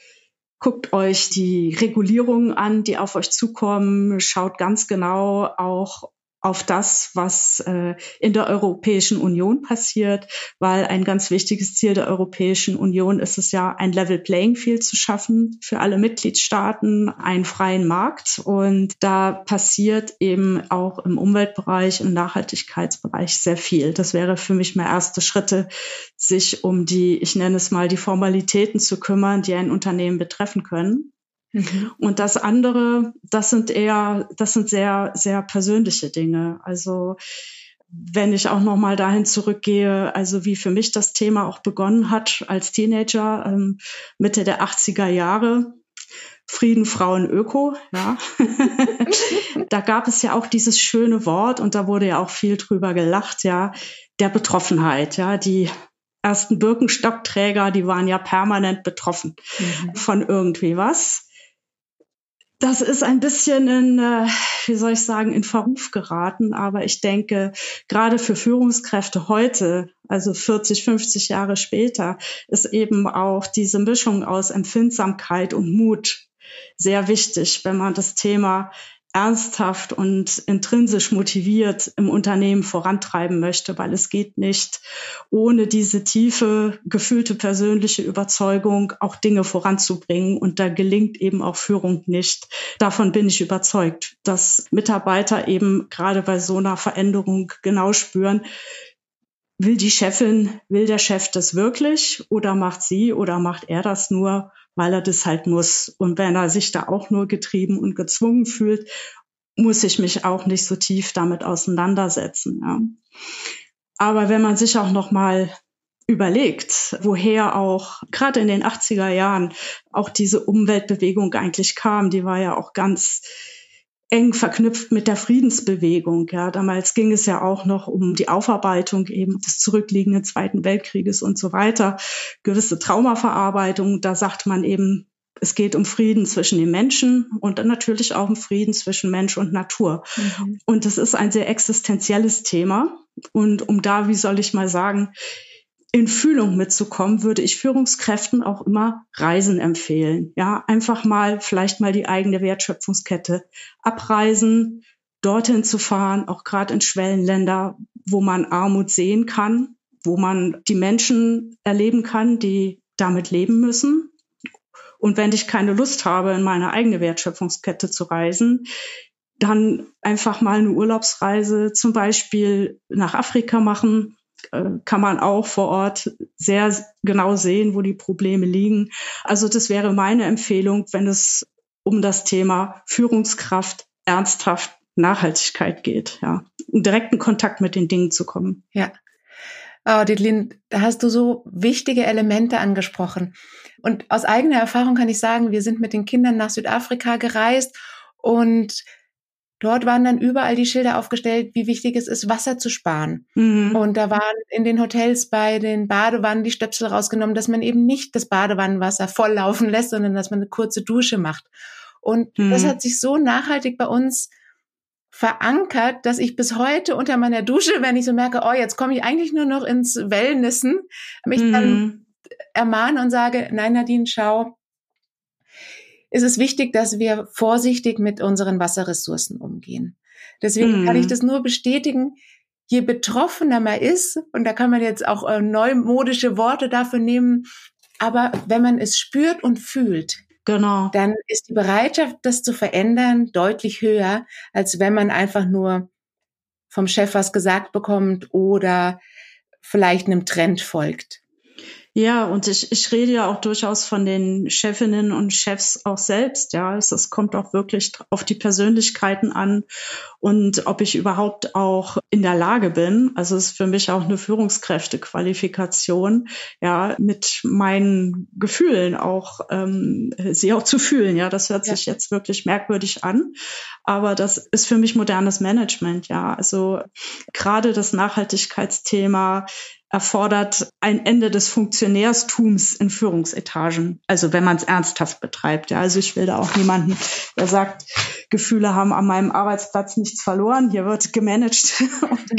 guckt 0.59 0.93
euch 0.93 1.29
die 1.29 1.75
Regulierungen 1.79 2.53
an, 2.53 2.83
die 2.83 2.97
auf 2.97 3.15
euch 3.15 3.31
zukommen, 3.31 4.19
schaut 4.19 4.57
ganz 4.57 4.87
genau 4.87 5.49
auch 5.57 6.11
auf 6.41 6.63
das, 6.63 7.11
was 7.15 7.59
äh, 7.61 7.95
in 8.19 8.31
der 8.31 8.47
Europäischen 8.47 9.19
Union 9.19 9.61
passiert, 9.61 10.27
weil 10.59 10.85
ein 10.85 11.03
ganz 11.03 11.31
wichtiges 11.31 11.75
Ziel 11.75 11.93
der 11.93 12.07
Europäischen 12.07 12.77
Union 12.77 13.19
ist 13.19 13.37
es 13.37 13.51
ja, 13.51 13.75
ein 13.77 13.91
Level 13.91 14.19
Playing 14.19 14.55
Field 14.55 14.83
zu 14.83 14.95
schaffen 14.95 15.59
für 15.61 15.79
alle 15.79 15.97
Mitgliedstaaten, 15.97 17.09
einen 17.09 17.43
freien 17.43 17.87
Markt. 17.87 18.41
Und 18.43 18.93
da 19.01 19.31
passiert 19.31 20.13
eben 20.19 20.61
auch 20.69 20.99
im 20.99 21.17
Umweltbereich, 21.17 21.99
im 21.99 22.13
Nachhaltigkeitsbereich 22.13 23.37
sehr 23.37 23.57
viel. 23.57 23.93
Das 23.93 24.13
wäre 24.13 24.37
für 24.37 24.53
mich 24.53 24.77
mal 24.77 24.85
erste 24.85 25.19
Schritte, 25.19 25.67
sich 26.15 26.63
um 26.63 26.85
die, 26.85 27.17
ich 27.17 27.35
nenne 27.35 27.57
es 27.57 27.71
mal, 27.71 27.89
die 27.89 27.97
Formalitäten 27.97 28.79
zu 28.79 28.99
kümmern, 28.99 29.41
die 29.41 29.55
ein 29.55 29.71
Unternehmen 29.71 30.17
betreffen 30.17 30.63
können. 30.63 31.11
Mhm. 31.51 31.91
Und 31.97 32.19
das 32.19 32.37
andere, 32.37 33.13
das 33.23 33.49
sind 33.49 33.69
eher, 33.71 34.29
das 34.37 34.53
sind 34.53 34.69
sehr, 34.69 35.11
sehr 35.15 35.41
persönliche 35.41 36.09
Dinge. 36.09 36.59
Also 36.63 37.17
wenn 37.91 38.33
ich 38.33 38.47
auch 38.47 38.59
noch 38.59 38.77
mal 38.77 38.95
dahin 38.95 39.25
zurückgehe, 39.25 40.15
also 40.15 40.45
wie 40.45 40.55
für 40.55 40.69
mich 40.69 40.91
das 40.91 41.13
Thema 41.13 41.47
auch 41.47 41.59
begonnen 41.59 42.11
hat 42.11 42.45
als 42.47 42.71
Teenager 42.71 43.45
ähm, 43.47 43.79
Mitte 44.19 44.43
der 44.43 44.61
80er 44.63 45.07
Jahre, 45.07 45.73
Frieden, 46.45 46.85
Frauen, 46.85 47.29
Öko, 47.29 47.75
ja. 47.93 48.17
da 49.69 49.81
gab 49.81 50.07
es 50.07 50.21
ja 50.21 50.33
auch 50.33 50.47
dieses 50.47 50.79
schöne 50.79 51.25
Wort 51.25 51.59
und 51.59 51.75
da 51.75 51.87
wurde 51.87 52.07
ja 52.07 52.19
auch 52.19 52.29
viel 52.29 52.57
drüber 52.57 52.93
gelacht, 52.93 53.43
ja, 53.43 53.71
der 54.19 54.29
Betroffenheit, 54.29 55.17
ja, 55.17 55.37
die 55.37 55.69
ersten 56.21 56.59
Birkenstockträger, 56.59 57.71
die 57.71 57.87
waren 57.87 58.07
ja 58.07 58.17
permanent 58.17 58.83
betroffen 58.83 59.35
mhm. 59.59 59.95
von 59.95 60.21
irgendwie 60.21 60.75
was. 60.75 61.28
Das 62.61 62.81
ist 62.81 63.03
ein 63.03 63.21
bisschen 63.21 63.69
in, 63.69 63.99
äh, 63.99 64.27
wie 64.65 64.75
soll 64.75 64.91
ich 64.91 65.05
sagen, 65.05 65.31
in 65.31 65.45
Verruf 65.45 65.91
geraten. 65.91 66.53
Aber 66.53 66.83
ich 66.83 66.99
denke, 66.99 67.53
gerade 67.87 68.19
für 68.19 68.35
Führungskräfte 68.35 69.29
heute, 69.29 69.89
also 70.09 70.33
40, 70.33 70.83
50 70.83 71.29
Jahre 71.29 71.55
später, 71.55 72.17
ist 72.49 72.65
eben 72.65 73.07
auch 73.07 73.47
diese 73.47 73.79
Mischung 73.79 74.25
aus 74.25 74.51
Empfindsamkeit 74.51 75.53
und 75.53 75.71
Mut 75.71 76.27
sehr 76.75 77.07
wichtig, 77.07 77.63
wenn 77.63 77.77
man 77.77 77.93
das 77.93 78.15
Thema 78.15 78.71
ernsthaft 79.11 79.91
und 79.91 80.37
intrinsisch 80.45 81.11
motiviert 81.11 81.91
im 81.95 82.09
Unternehmen 82.09 82.61
vorantreiben 82.61 83.39
möchte, 83.39 83.77
weil 83.77 83.91
es 83.91 84.09
geht 84.09 84.37
nicht 84.37 84.81
ohne 85.31 85.65
diese 85.65 86.03
tiefe, 86.03 86.79
gefühlte 86.85 87.33
persönliche 87.33 88.03
Überzeugung 88.03 88.93
auch 88.99 89.15
Dinge 89.15 89.43
voranzubringen. 89.43 90.37
Und 90.37 90.59
da 90.59 90.69
gelingt 90.69 91.19
eben 91.19 91.41
auch 91.41 91.55
Führung 91.55 92.03
nicht. 92.05 92.47
Davon 92.77 93.11
bin 93.11 93.27
ich 93.27 93.41
überzeugt, 93.41 94.17
dass 94.23 94.65
Mitarbeiter 94.69 95.47
eben 95.47 95.87
gerade 95.89 96.21
bei 96.21 96.37
so 96.37 96.57
einer 96.57 96.77
Veränderung 96.77 97.51
genau 97.63 97.93
spüren, 97.93 98.45
will 99.57 99.75
die 99.75 99.91
Chefin, 99.91 100.61
will 100.69 100.85
der 100.85 100.99
Chef 100.99 101.31
das 101.31 101.55
wirklich 101.55 102.23
oder 102.29 102.55
macht 102.55 102.83
sie 102.83 103.11
oder 103.11 103.39
macht 103.39 103.65
er 103.67 103.81
das 103.81 104.11
nur? 104.11 104.51
Weil 104.79 104.93
er 104.93 105.01
das 105.01 105.25
halt 105.25 105.45
muss. 105.45 105.93
Und 105.97 106.17
wenn 106.17 106.37
er 106.37 106.49
sich 106.49 106.71
da 106.71 106.87
auch 106.87 107.09
nur 107.09 107.27
getrieben 107.27 107.77
und 107.77 107.95
gezwungen 107.95 108.45
fühlt, 108.45 108.89
muss 109.57 109.83
ich 109.83 109.99
mich 109.99 110.23
auch 110.23 110.45
nicht 110.45 110.65
so 110.65 110.77
tief 110.77 111.11
damit 111.11 111.43
auseinandersetzen. 111.43 112.61
Ja. 112.63 112.79
Aber 113.97 114.29
wenn 114.29 114.41
man 114.41 114.55
sich 114.55 114.77
auch 114.77 114.91
noch 114.91 115.11
mal 115.11 115.53
überlegt, 116.07 116.97
woher 117.01 117.57
auch 117.57 118.01
gerade 118.09 118.39
in 118.39 118.47
den 118.47 118.63
80er 118.63 119.09
Jahren 119.09 119.53
auch 119.91 120.07
diese 120.09 120.45
Umweltbewegung 120.45 121.33
eigentlich 121.33 121.75
kam, 121.75 122.09
die 122.09 122.23
war 122.23 122.39
ja 122.39 122.55
auch 122.55 122.71
ganz 122.71 123.21
eng 124.09 124.33
verknüpft 124.33 124.91
mit 124.91 125.07
der 125.07 125.15
Friedensbewegung. 125.15 126.27
Ja, 126.31 126.51
damals 126.51 126.93
ging 126.93 127.11
es 127.11 127.25
ja 127.25 127.41
auch 127.41 127.65
noch 127.65 127.87
um 127.87 128.15
die 128.15 128.27
Aufarbeitung 128.27 129.07
eben 129.07 129.39
des 129.39 129.59
zurückliegenden 129.59 130.23
Zweiten 130.23 130.63
Weltkrieges 130.63 131.21
und 131.21 131.37
so 131.37 131.53
weiter, 131.53 131.97
gewisse 132.43 132.79
Traumaverarbeitung. 132.79 134.01
Da 134.01 134.15
sagt 134.15 134.45
man 134.47 134.63
eben, 134.63 135.07
es 135.41 135.55
geht 135.55 135.75
um 135.75 135.85
Frieden 135.85 136.25
zwischen 136.25 136.57
den 136.57 136.71
Menschen 136.71 137.29
und 137.39 137.59
dann 137.59 137.67
natürlich 137.67 138.15
auch 138.15 138.29
um 138.29 138.35
Frieden 138.35 138.73
zwischen 138.73 139.11
Mensch 139.11 139.37
und 139.37 139.53
Natur. 139.53 140.03
Mhm. 140.17 140.59
Und 140.65 140.85
das 140.85 140.97
ist 140.97 141.15
ein 141.15 141.31
sehr 141.31 141.47
existenzielles 141.47 142.43
Thema. 142.43 142.97
Und 143.31 143.67
um 143.67 143.81
da, 143.81 144.07
wie 144.07 144.15
soll 144.15 144.39
ich 144.39 144.53
mal 144.53 144.69
sagen, 144.69 145.13
in 145.91 146.07
Fühlung 146.07 146.55
mitzukommen, 146.55 147.23
würde 147.23 147.41
ich 147.41 147.57
Führungskräften 147.57 148.43
auch 148.43 148.65
immer 148.65 149.05
Reisen 149.15 149.59
empfehlen. 149.59 150.33
Ja, 150.35 150.63
einfach 150.67 151.03
mal, 151.03 151.41
vielleicht 151.41 151.81
mal 151.81 151.91
die 151.91 152.07
eigene 152.07 152.41
Wertschöpfungskette 152.41 153.43
abreisen, 153.81 154.83
dorthin 155.21 155.63
zu 155.63 155.77
fahren, 155.77 156.27
auch 156.27 156.43
gerade 156.43 156.73
in 156.73 156.81
Schwellenländer, 156.81 157.77
wo 158.07 158.21
man 158.21 158.45
Armut 158.45 158.89
sehen 158.91 159.25
kann, 159.25 159.75
wo 160.03 160.17
man 160.17 160.61
die 160.67 160.75
Menschen 160.75 161.57
erleben 161.63 162.03
kann, 162.03 162.39
die 162.39 162.81
damit 162.95 163.31
leben 163.31 163.59
müssen. 163.59 164.11
Und 164.99 165.17
wenn 165.17 165.31
ich 165.31 165.47
keine 165.47 165.73
Lust 165.73 166.05
habe, 166.05 166.33
in 166.33 166.43
meine 166.43 166.71
eigene 166.71 166.99
Wertschöpfungskette 166.99 167.89
zu 167.89 168.03
reisen, 168.03 168.65
dann 169.39 169.87
einfach 170.01 170.41
mal 170.41 170.59
eine 170.59 170.71
Urlaubsreise 170.71 171.71
zum 171.71 171.93
Beispiel 171.93 172.81
nach 172.89 173.13
Afrika 173.13 173.61
machen. 173.61 174.17
Äh, 174.51 174.79
kann 174.85 175.01
man 175.01 175.19
auch 175.19 175.45
vor 175.45 175.67
Ort 175.69 176.11
sehr 176.35 176.75
genau 177.03 177.35
sehen, 177.35 177.75
wo 177.75 177.81
die 177.81 177.93
Probleme 177.93 178.45
liegen. 178.45 178.89
Also 179.23 179.47
das 179.47 179.69
wäre 179.69 179.93
meine 179.93 180.25
Empfehlung, 180.25 180.85
wenn 180.91 181.07
es 181.07 181.47
um 181.83 182.01
das 182.01 182.23
Thema 182.23 182.81
Führungskraft 182.85 183.87
ernsthaft 184.05 184.77
Nachhaltigkeit 184.95 185.83
geht, 185.83 186.19
ja, 186.21 186.43
in 186.71 186.83
direkten 186.83 187.19
Kontakt 187.19 187.61
mit 187.61 187.75
den 187.75 187.87
Dingen 187.87 188.11
zu 188.11 188.25
kommen. 188.25 188.63
Ja. 188.73 188.91
Oh, 189.85 190.03
Ditlin, 190.03 190.55
da 190.69 190.81
hast 190.81 191.03
du 191.03 191.09
so 191.09 191.43
wichtige 191.49 192.05
Elemente 192.05 192.59
angesprochen. 192.59 193.33
Und 193.81 194.05
aus 194.09 194.25
eigener 194.25 194.59
Erfahrung 194.59 194.93
kann 194.93 195.09
ich 195.09 195.19
sagen, 195.19 195.51
wir 195.51 195.61
sind 195.61 195.79
mit 195.79 195.93
den 195.93 196.05
Kindern 196.05 196.35
nach 196.35 196.49
Südafrika 196.49 197.15
gereist 197.15 197.77
und 198.17 198.83
Dort 199.59 199.85
waren 199.85 200.05
dann 200.05 200.19
überall 200.19 200.55
die 200.55 200.65
Schilder 200.65 200.97
aufgestellt, 200.97 201.51
wie 201.53 201.67
wichtig 201.67 201.97
es 201.97 202.07
ist, 202.07 202.29
Wasser 202.29 202.57
zu 202.57 202.69
sparen. 202.69 203.25
Mhm. 203.35 203.75
Und 203.75 203.97
da 203.97 204.09
waren 204.09 204.35
in 204.49 204.63
den 204.63 204.81
Hotels 204.81 205.29
bei 205.29 205.59
den 205.59 205.87
Badewannen 205.87 206.45
die 206.45 206.51
Stöpsel 206.51 206.87
rausgenommen, 206.87 207.35
dass 207.35 207.49
man 207.49 207.61
eben 207.61 207.85
nicht 207.85 208.15
das 208.15 208.27
Badewannenwasser 208.27 209.09
volllaufen 209.09 209.69
lässt, 209.69 209.89
sondern 209.89 210.13
dass 210.13 210.31
man 210.31 210.39
eine 210.39 210.49
kurze 210.49 210.83
Dusche 210.83 211.17
macht. 211.17 211.45
Und 211.99 212.37
mhm. 212.37 212.51
das 212.51 212.65
hat 212.65 212.81
sich 212.81 212.99
so 213.01 213.17
nachhaltig 213.17 213.77
bei 213.77 213.85
uns 213.85 214.29
verankert, 215.11 216.05
dass 216.05 216.19
ich 216.19 216.37
bis 216.37 216.55
heute 216.55 216.95
unter 216.95 217.17
meiner 217.17 217.41
Dusche, 217.41 217.73
wenn 217.81 217.97
ich 217.97 218.05
so 218.05 218.13
merke, 218.13 218.41
oh, 218.45 218.53
jetzt 218.53 218.77
komme 218.77 218.93
ich 218.93 219.03
eigentlich 219.03 219.33
nur 219.33 219.45
noch 219.45 219.63
ins 219.63 219.95
Wellnessen, 219.95 220.79
mich 221.25 221.41
mhm. 221.41 221.51
dann 221.51 222.05
ermahne 222.53 223.01
und 223.01 223.09
sage, 223.09 223.49
nein, 223.51 223.73
Nadine, 223.73 224.07
schau, 224.07 224.57
ist 226.11 226.23
es 226.23 226.37
wichtig, 226.37 226.73
dass 226.73 226.99
wir 226.99 227.27
vorsichtig 227.31 227.99
mit 227.99 228.21
unseren 228.21 228.59
Wasserressourcen 228.59 229.37
umgehen. 229.37 229.95
Deswegen 230.41 230.81
mhm. 230.81 230.85
kann 230.85 230.95
ich 230.95 231.05
mhm. 231.05 231.09
das 231.09 231.21
nur 231.21 231.43
bestätigen. 231.43 232.15
Je 232.67 232.81
betroffener 232.81 233.59
man 233.59 233.79
ist, 233.79 234.19
und 234.31 234.43
da 234.43 234.53
kann 234.53 234.69
man 234.69 234.81
jetzt 234.81 235.07
auch 235.07 235.27
äh, 235.27 235.41
neumodische 235.41 236.37
Worte 236.37 236.69
dafür 236.69 236.99
nehmen, 236.99 237.45
aber 237.99 238.31
wenn 238.47 238.61
man 238.61 238.79
es 238.79 238.97
spürt 238.97 239.43
und 239.43 239.57
fühlt, 239.59 240.19
genau. 240.45 240.89
dann 240.93 241.15
ist 241.27 241.49
die 241.49 241.53
Bereitschaft, 241.53 242.17
das 242.21 242.43
zu 242.43 242.53
verändern, 242.53 243.31
deutlich 243.31 243.81
höher, 243.81 244.25
als 244.53 244.79
wenn 244.79 244.93
man 244.93 245.11
einfach 245.11 245.45
nur 245.45 245.89
vom 246.69 246.87
Chef 246.87 247.15
was 247.15 247.33
gesagt 247.33 247.71
bekommt 247.71 248.33
oder 248.33 248.99
vielleicht 249.61 250.07
einem 250.07 250.25
Trend 250.25 250.61
folgt. 250.61 251.18
Ja, 251.99 252.25
und 252.27 252.47
ich, 252.47 252.71
ich 252.71 252.93
rede 252.93 253.11
ja 253.11 253.27
auch 253.27 253.41
durchaus 253.41 253.83
von 253.83 254.05
den 254.05 254.49
Chefinnen 254.49 255.11
und 255.11 255.33
Chefs 255.33 255.81
auch 255.83 255.97
selbst. 255.97 256.53
Ja, 256.53 256.77
es, 256.77 256.93
es 256.93 257.09
kommt 257.09 257.35
auch 257.35 257.51
wirklich 257.51 257.91
auf 258.09 258.23
die 258.23 258.35
Persönlichkeiten 258.35 259.33
an 259.33 259.65
und 260.21 260.65
ob 260.65 260.79
ich 260.79 260.95
überhaupt 260.95 261.55
auch 261.55 261.97
in 262.09 262.21
der 262.21 262.35
Lage 262.35 262.69
bin. 262.69 263.11
Also 263.15 263.35
es 263.35 263.47
ist 263.47 263.57
für 263.57 263.67
mich 263.67 263.91
auch 263.91 264.05
eine 264.05 264.17
Führungskräftequalifikation, 264.17 266.29
ja, 266.61 266.95
mit 266.99 267.41
meinen 267.43 268.29
Gefühlen 268.31 268.95
auch 268.95 269.41
ähm, 269.49 270.13
sie 270.31 270.53
auch 270.53 270.63
zu 270.63 270.79
fühlen. 270.79 271.17
Ja, 271.17 271.27
das 271.27 271.49
hört 271.49 271.67
ja. 271.67 271.75
sich 271.75 271.85
jetzt 271.85 272.11
wirklich 272.11 272.45
merkwürdig 272.45 273.03
an, 273.03 273.33
aber 273.83 274.15
das 274.15 274.37
ist 274.37 274.67
für 274.67 274.77
mich 274.77 274.95
modernes 274.95 275.41
Management. 275.41 276.07
Ja, 276.07 276.33
also 276.33 276.79
gerade 277.33 277.73
das 277.73 277.91
Nachhaltigkeitsthema 277.91 279.47
erfordert 279.89 280.69
ein 280.79 281.05
Ende 281.05 281.31
des 281.31 281.49
Funktionärstums 281.49 282.73
in 282.73 282.89
Führungsetagen. 282.89 284.01
Also 284.07 284.33
wenn 284.33 284.43
man 284.43 284.57
es 284.57 284.63
ernsthaft 284.63 285.19
betreibt. 285.19 285.71
Ja, 285.71 285.79
also 285.79 285.99
ich 285.99 286.15
will 286.15 286.27
da 286.27 286.37
auch 286.37 286.55
niemanden, 286.55 286.95
der 287.37 287.47
sagt, 287.47 287.85
Gefühle 288.29 288.75
haben 288.75 288.93
an 288.93 289.07
meinem 289.07 289.31
Arbeitsplatz 289.31 289.97
nichts 289.97 290.21
verloren. 290.21 290.69
Hier 290.69 290.85
wird 290.85 291.11
gemanagt. 291.11 291.83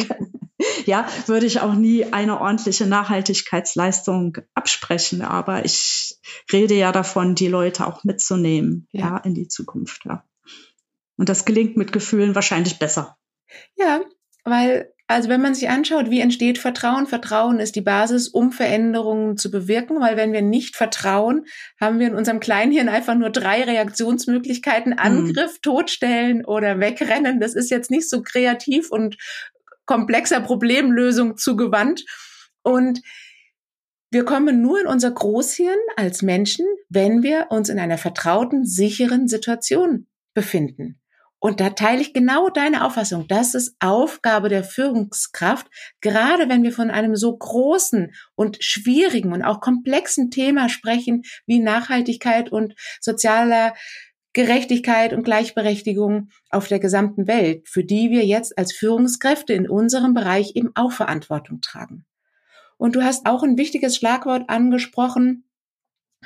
ja, 0.87 1.07
würde 1.26 1.47
ich 1.47 1.61
auch 1.61 1.75
nie 1.75 2.12
eine 2.12 2.40
ordentliche 2.40 2.87
Nachhaltigkeitsleistung 2.87 4.38
absprechen. 4.54 5.23
Aber 5.23 5.64
ich 5.64 6.19
rede 6.52 6.75
ja 6.75 6.92
davon, 6.92 7.35
die 7.35 7.49
Leute 7.49 7.87
auch 7.87 8.04
mitzunehmen, 8.04 8.87
ja, 8.92 9.09
ja 9.09 9.16
in 9.19 9.35
die 9.35 9.49
Zukunft. 9.49 10.04
Ja. 10.04 10.25
Und 11.16 11.28
das 11.28 11.45
gelingt 11.45 11.76
mit 11.76 11.92
Gefühlen 11.92 12.37
wahrscheinlich 12.37 12.78
besser. 12.78 13.16
Ja, 13.76 14.00
weil 14.45 14.92
also 15.11 15.29
wenn 15.29 15.40
man 15.40 15.57
sich 15.57 15.69
anschaut, 15.69 16.09
wie 16.09 16.21
entsteht 16.21 16.59
Vertrauen, 16.59 17.09
Vertrauen 17.09 17.59
ist 17.59 17.75
die 17.75 17.81
Basis, 17.81 18.29
um 18.29 18.52
Veränderungen 18.52 19.37
zu 19.37 19.50
bewirken, 19.50 20.00
weil 20.00 20.17
wenn 20.17 20.33
wir 20.33 20.40
nicht 20.40 20.76
vertrauen, 20.76 21.47
haben 21.81 21.99
wir 21.99 22.07
in 22.07 22.14
unserem 22.14 22.38
Kleinhirn 22.38 22.88
einfach 22.88 23.17
nur 23.17 23.31
drei 23.31 23.64
Reaktionsmöglichkeiten, 23.64 24.93
mhm. 24.93 24.99
Angriff, 25.00 25.55
mhm. 25.55 25.62
Totstellen 25.62 26.45
oder 26.45 26.79
wegrennen. 26.79 27.40
Das 27.40 27.57
ist 27.57 27.73
jetzt 27.73 27.90
nicht 27.90 28.09
so 28.09 28.23
kreativ 28.23 28.93
und 28.93 29.17
komplexer 29.85 30.38
Problemlösung 30.38 31.37
zugewandt. 31.37 32.05
Und 32.62 33.00
wir 34.12 34.25
kommen 34.25 34.62
nur 34.62 34.81
in 34.81 34.87
unser 34.87 35.11
Großhirn 35.11 35.79
als 35.97 36.23
Menschen, 36.23 36.67
wenn 36.88 37.25
wir 37.25 37.47
uns 37.50 37.69
in 37.69 37.81
einer 37.81 37.99
vertrauten, 37.99 38.64
sicheren 38.64 39.26
Situation 39.26 40.07
befinden. 40.35 41.00
Und 41.40 41.59
da 41.59 41.70
teile 41.70 42.02
ich 42.02 42.12
genau 42.12 42.50
deine 42.50 42.85
Auffassung. 42.85 43.26
Das 43.26 43.54
ist 43.54 43.75
Aufgabe 43.80 44.50
der 44.50 44.62
Führungskraft, 44.62 45.66
gerade 46.02 46.50
wenn 46.50 46.62
wir 46.62 46.73
von 46.73 46.90
einem 46.90 47.16
so 47.16 47.35
großen 47.35 48.12
und 48.35 48.62
schwierigen 48.62 49.32
und 49.32 49.42
auch 49.42 49.61
komplexen 49.61 50.30
Thema 50.30 50.68
sprechen 50.68 51.23
wie 51.47 51.59
Nachhaltigkeit 51.59 52.52
und 52.52 52.75
sozialer 53.00 53.75
Gerechtigkeit 54.35 55.12
und 55.14 55.25
Gleichberechtigung 55.25 56.28
auf 56.50 56.68
der 56.68 56.78
gesamten 56.78 57.26
Welt, 57.26 57.68
für 57.68 57.85
die 57.85 58.11
wir 58.11 58.25
jetzt 58.25 58.56
als 58.56 58.73
Führungskräfte 58.73 59.54
in 59.54 59.68
unserem 59.68 60.12
Bereich 60.14 60.54
eben 60.54 60.70
auch 60.75 60.92
Verantwortung 60.92 61.62
tragen. 61.62 62.04
Und 62.76 62.97
du 62.97 63.02
hast 63.02 63.26
auch 63.26 63.42
ein 63.42 63.59
wichtiges 63.59 63.97
Schlagwort 63.97 64.49
angesprochen, 64.49 65.50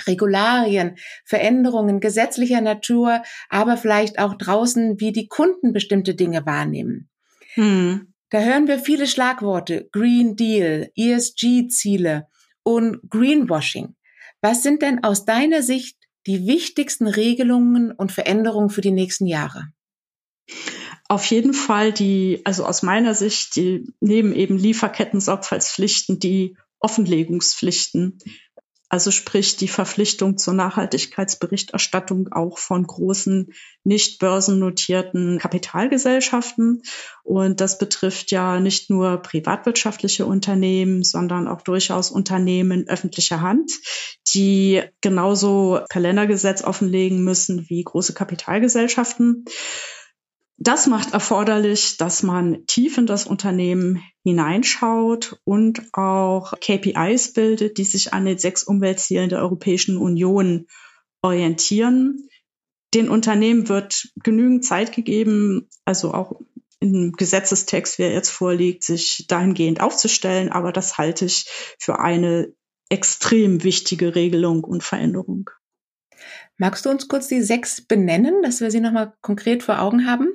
Regularien, 0.06 0.96
Veränderungen 1.24 2.00
gesetzlicher 2.00 2.60
Natur, 2.60 3.22
aber 3.48 3.76
vielleicht 3.76 4.18
auch 4.18 4.34
draußen, 4.34 5.00
wie 5.00 5.12
die 5.12 5.28
Kunden 5.28 5.72
bestimmte 5.72 6.14
Dinge 6.14 6.44
wahrnehmen. 6.46 7.08
Hm. 7.54 8.12
Da 8.30 8.40
hören 8.40 8.66
wir 8.66 8.78
viele 8.78 9.06
Schlagworte, 9.06 9.88
Green 9.92 10.34
Deal, 10.34 10.90
ESG-Ziele 10.96 12.26
und 12.64 12.98
Greenwashing. 13.08 13.94
Was 14.40 14.62
sind 14.62 14.82
denn 14.82 15.04
aus 15.04 15.24
deiner 15.24 15.62
Sicht 15.62 15.96
die 16.26 16.46
wichtigsten 16.46 17.06
Regelungen 17.06 17.92
und 17.92 18.12
Veränderungen 18.12 18.70
für 18.70 18.80
die 18.80 18.90
nächsten 18.90 19.26
Jahre? 19.26 19.68
Auf 21.08 21.26
jeden 21.26 21.52
Fall 21.52 21.92
die, 21.92 22.40
also 22.44 22.64
aus 22.64 22.82
meiner 22.82 23.14
Sicht, 23.14 23.56
die 23.56 23.86
neben 24.00 24.34
eben 24.34 24.58
Lieferketten-Sorgfaltspflichten, 24.58 26.18
die 26.18 26.56
Offenlegungspflichten, 26.80 28.18
also 28.94 29.10
sprich 29.10 29.56
die 29.56 29.66
Verpflichtung 29.66 30.38
zur 30.38 30.54
Nachhaltigkeitsberichterstattung 30.54 32.28
auch 32.30 32.58
von 32.58 32.86
großen 32.86 33.52
nicht 33.82 34.20
börsennotierten 34.20 35.40
Kapitalgesellschaften. 35.40 36.80
Und 37.24 37.60
das 37.60 37.78
betrifft 37.78 38.30
ja 38.30 38.60
nicht 38.60 38.90
nur 38.90 39.16
privatwirtschaftliche 39.16 40.26
Unternehmen, 40.26 41.02
sondern 41.02 41.48
auch 41.48 41.62
durchaus 41.62 42.12
Unternehmen 42.12 42.86
öffentlicher 42.86 43.40
Hand, 43.40 43.72
die 44.32 44.82
genauso 45.00 45.80
Kalendergesetz 45.90 46.62
offenlegen 46.62 47.24
müssen 47.24 47.68
wie 47.68 47.82
große 47.82 48.14
Kapitalgesellschaften. 48.14 49.44
Das 50.56 50.86
macht 50.86 51.12
erforderlich, 51.12 51.96
dass 51.96 52.22
man 52.22 52.64
tief 52.66 52.96
in 52.96 53.06
das 53.06 53.26
Unternehmen 53.26 54.02
hineinschaut 54.22 55.40
und 55.44 55.82
auch 55.92 56.54
KPIs 56.60 57.32
bildet, 57.32 57.76
die 57.76 57.84
sich 57.84 58.12
an 58.12 58.24
den 58.24 58.38
sechs 58.38 58.62
Umweltzielen 58.62 59.28
der 59.28 59.40
Europäischen 59.40 59.96
Union 59.96 60.66
orientieren. 61.22 62.28
Den 62.94 63.08
Unternehmen 63.08 63.68
wird 63.68 64.08
genügend 64.22 64.64
Zeit 64.64 64.92
gegeben, 64.92 65.68
also 65.84 66.14
auch 66.14 66.40
im 66.78 67.12
Gesetzestext, 67.12 67.98
wer 67.98 68.12
jetzt 68.12 68.30
vorliegt, 68.30 68.84
sich 68.84 69.26
dahingehend 69.26 69.80
aufzustellen. 69.80 70.50
Aber 70.50 70.70
das 70.70 70.98
halte 70.98 71.24
ich 71.24 71.48
für 71.80 71.98
eine 71.98 72.54
extrem 72.90 73.64
wichtige 73.64 74.14
Regelung 74.14 74.62
und 74.62 74.84
Veränderung. 74.84 75.50
Magst 76.58 76.86
du 76.86 76.90
uns 76.90 77.08
kurz 77.08 77.26
die 77.26 77.42
sechs 77.42 77.80
benennen, 77.80 78.42
dass 78.42 78.60
wir 78.60 78.70
sie 78.70 78.80
nochmal 78.80 79.14
konkret 79.20 79.64
vor 79.64 79.80
Augen 79.80 80.06
haben? 80.06 80.28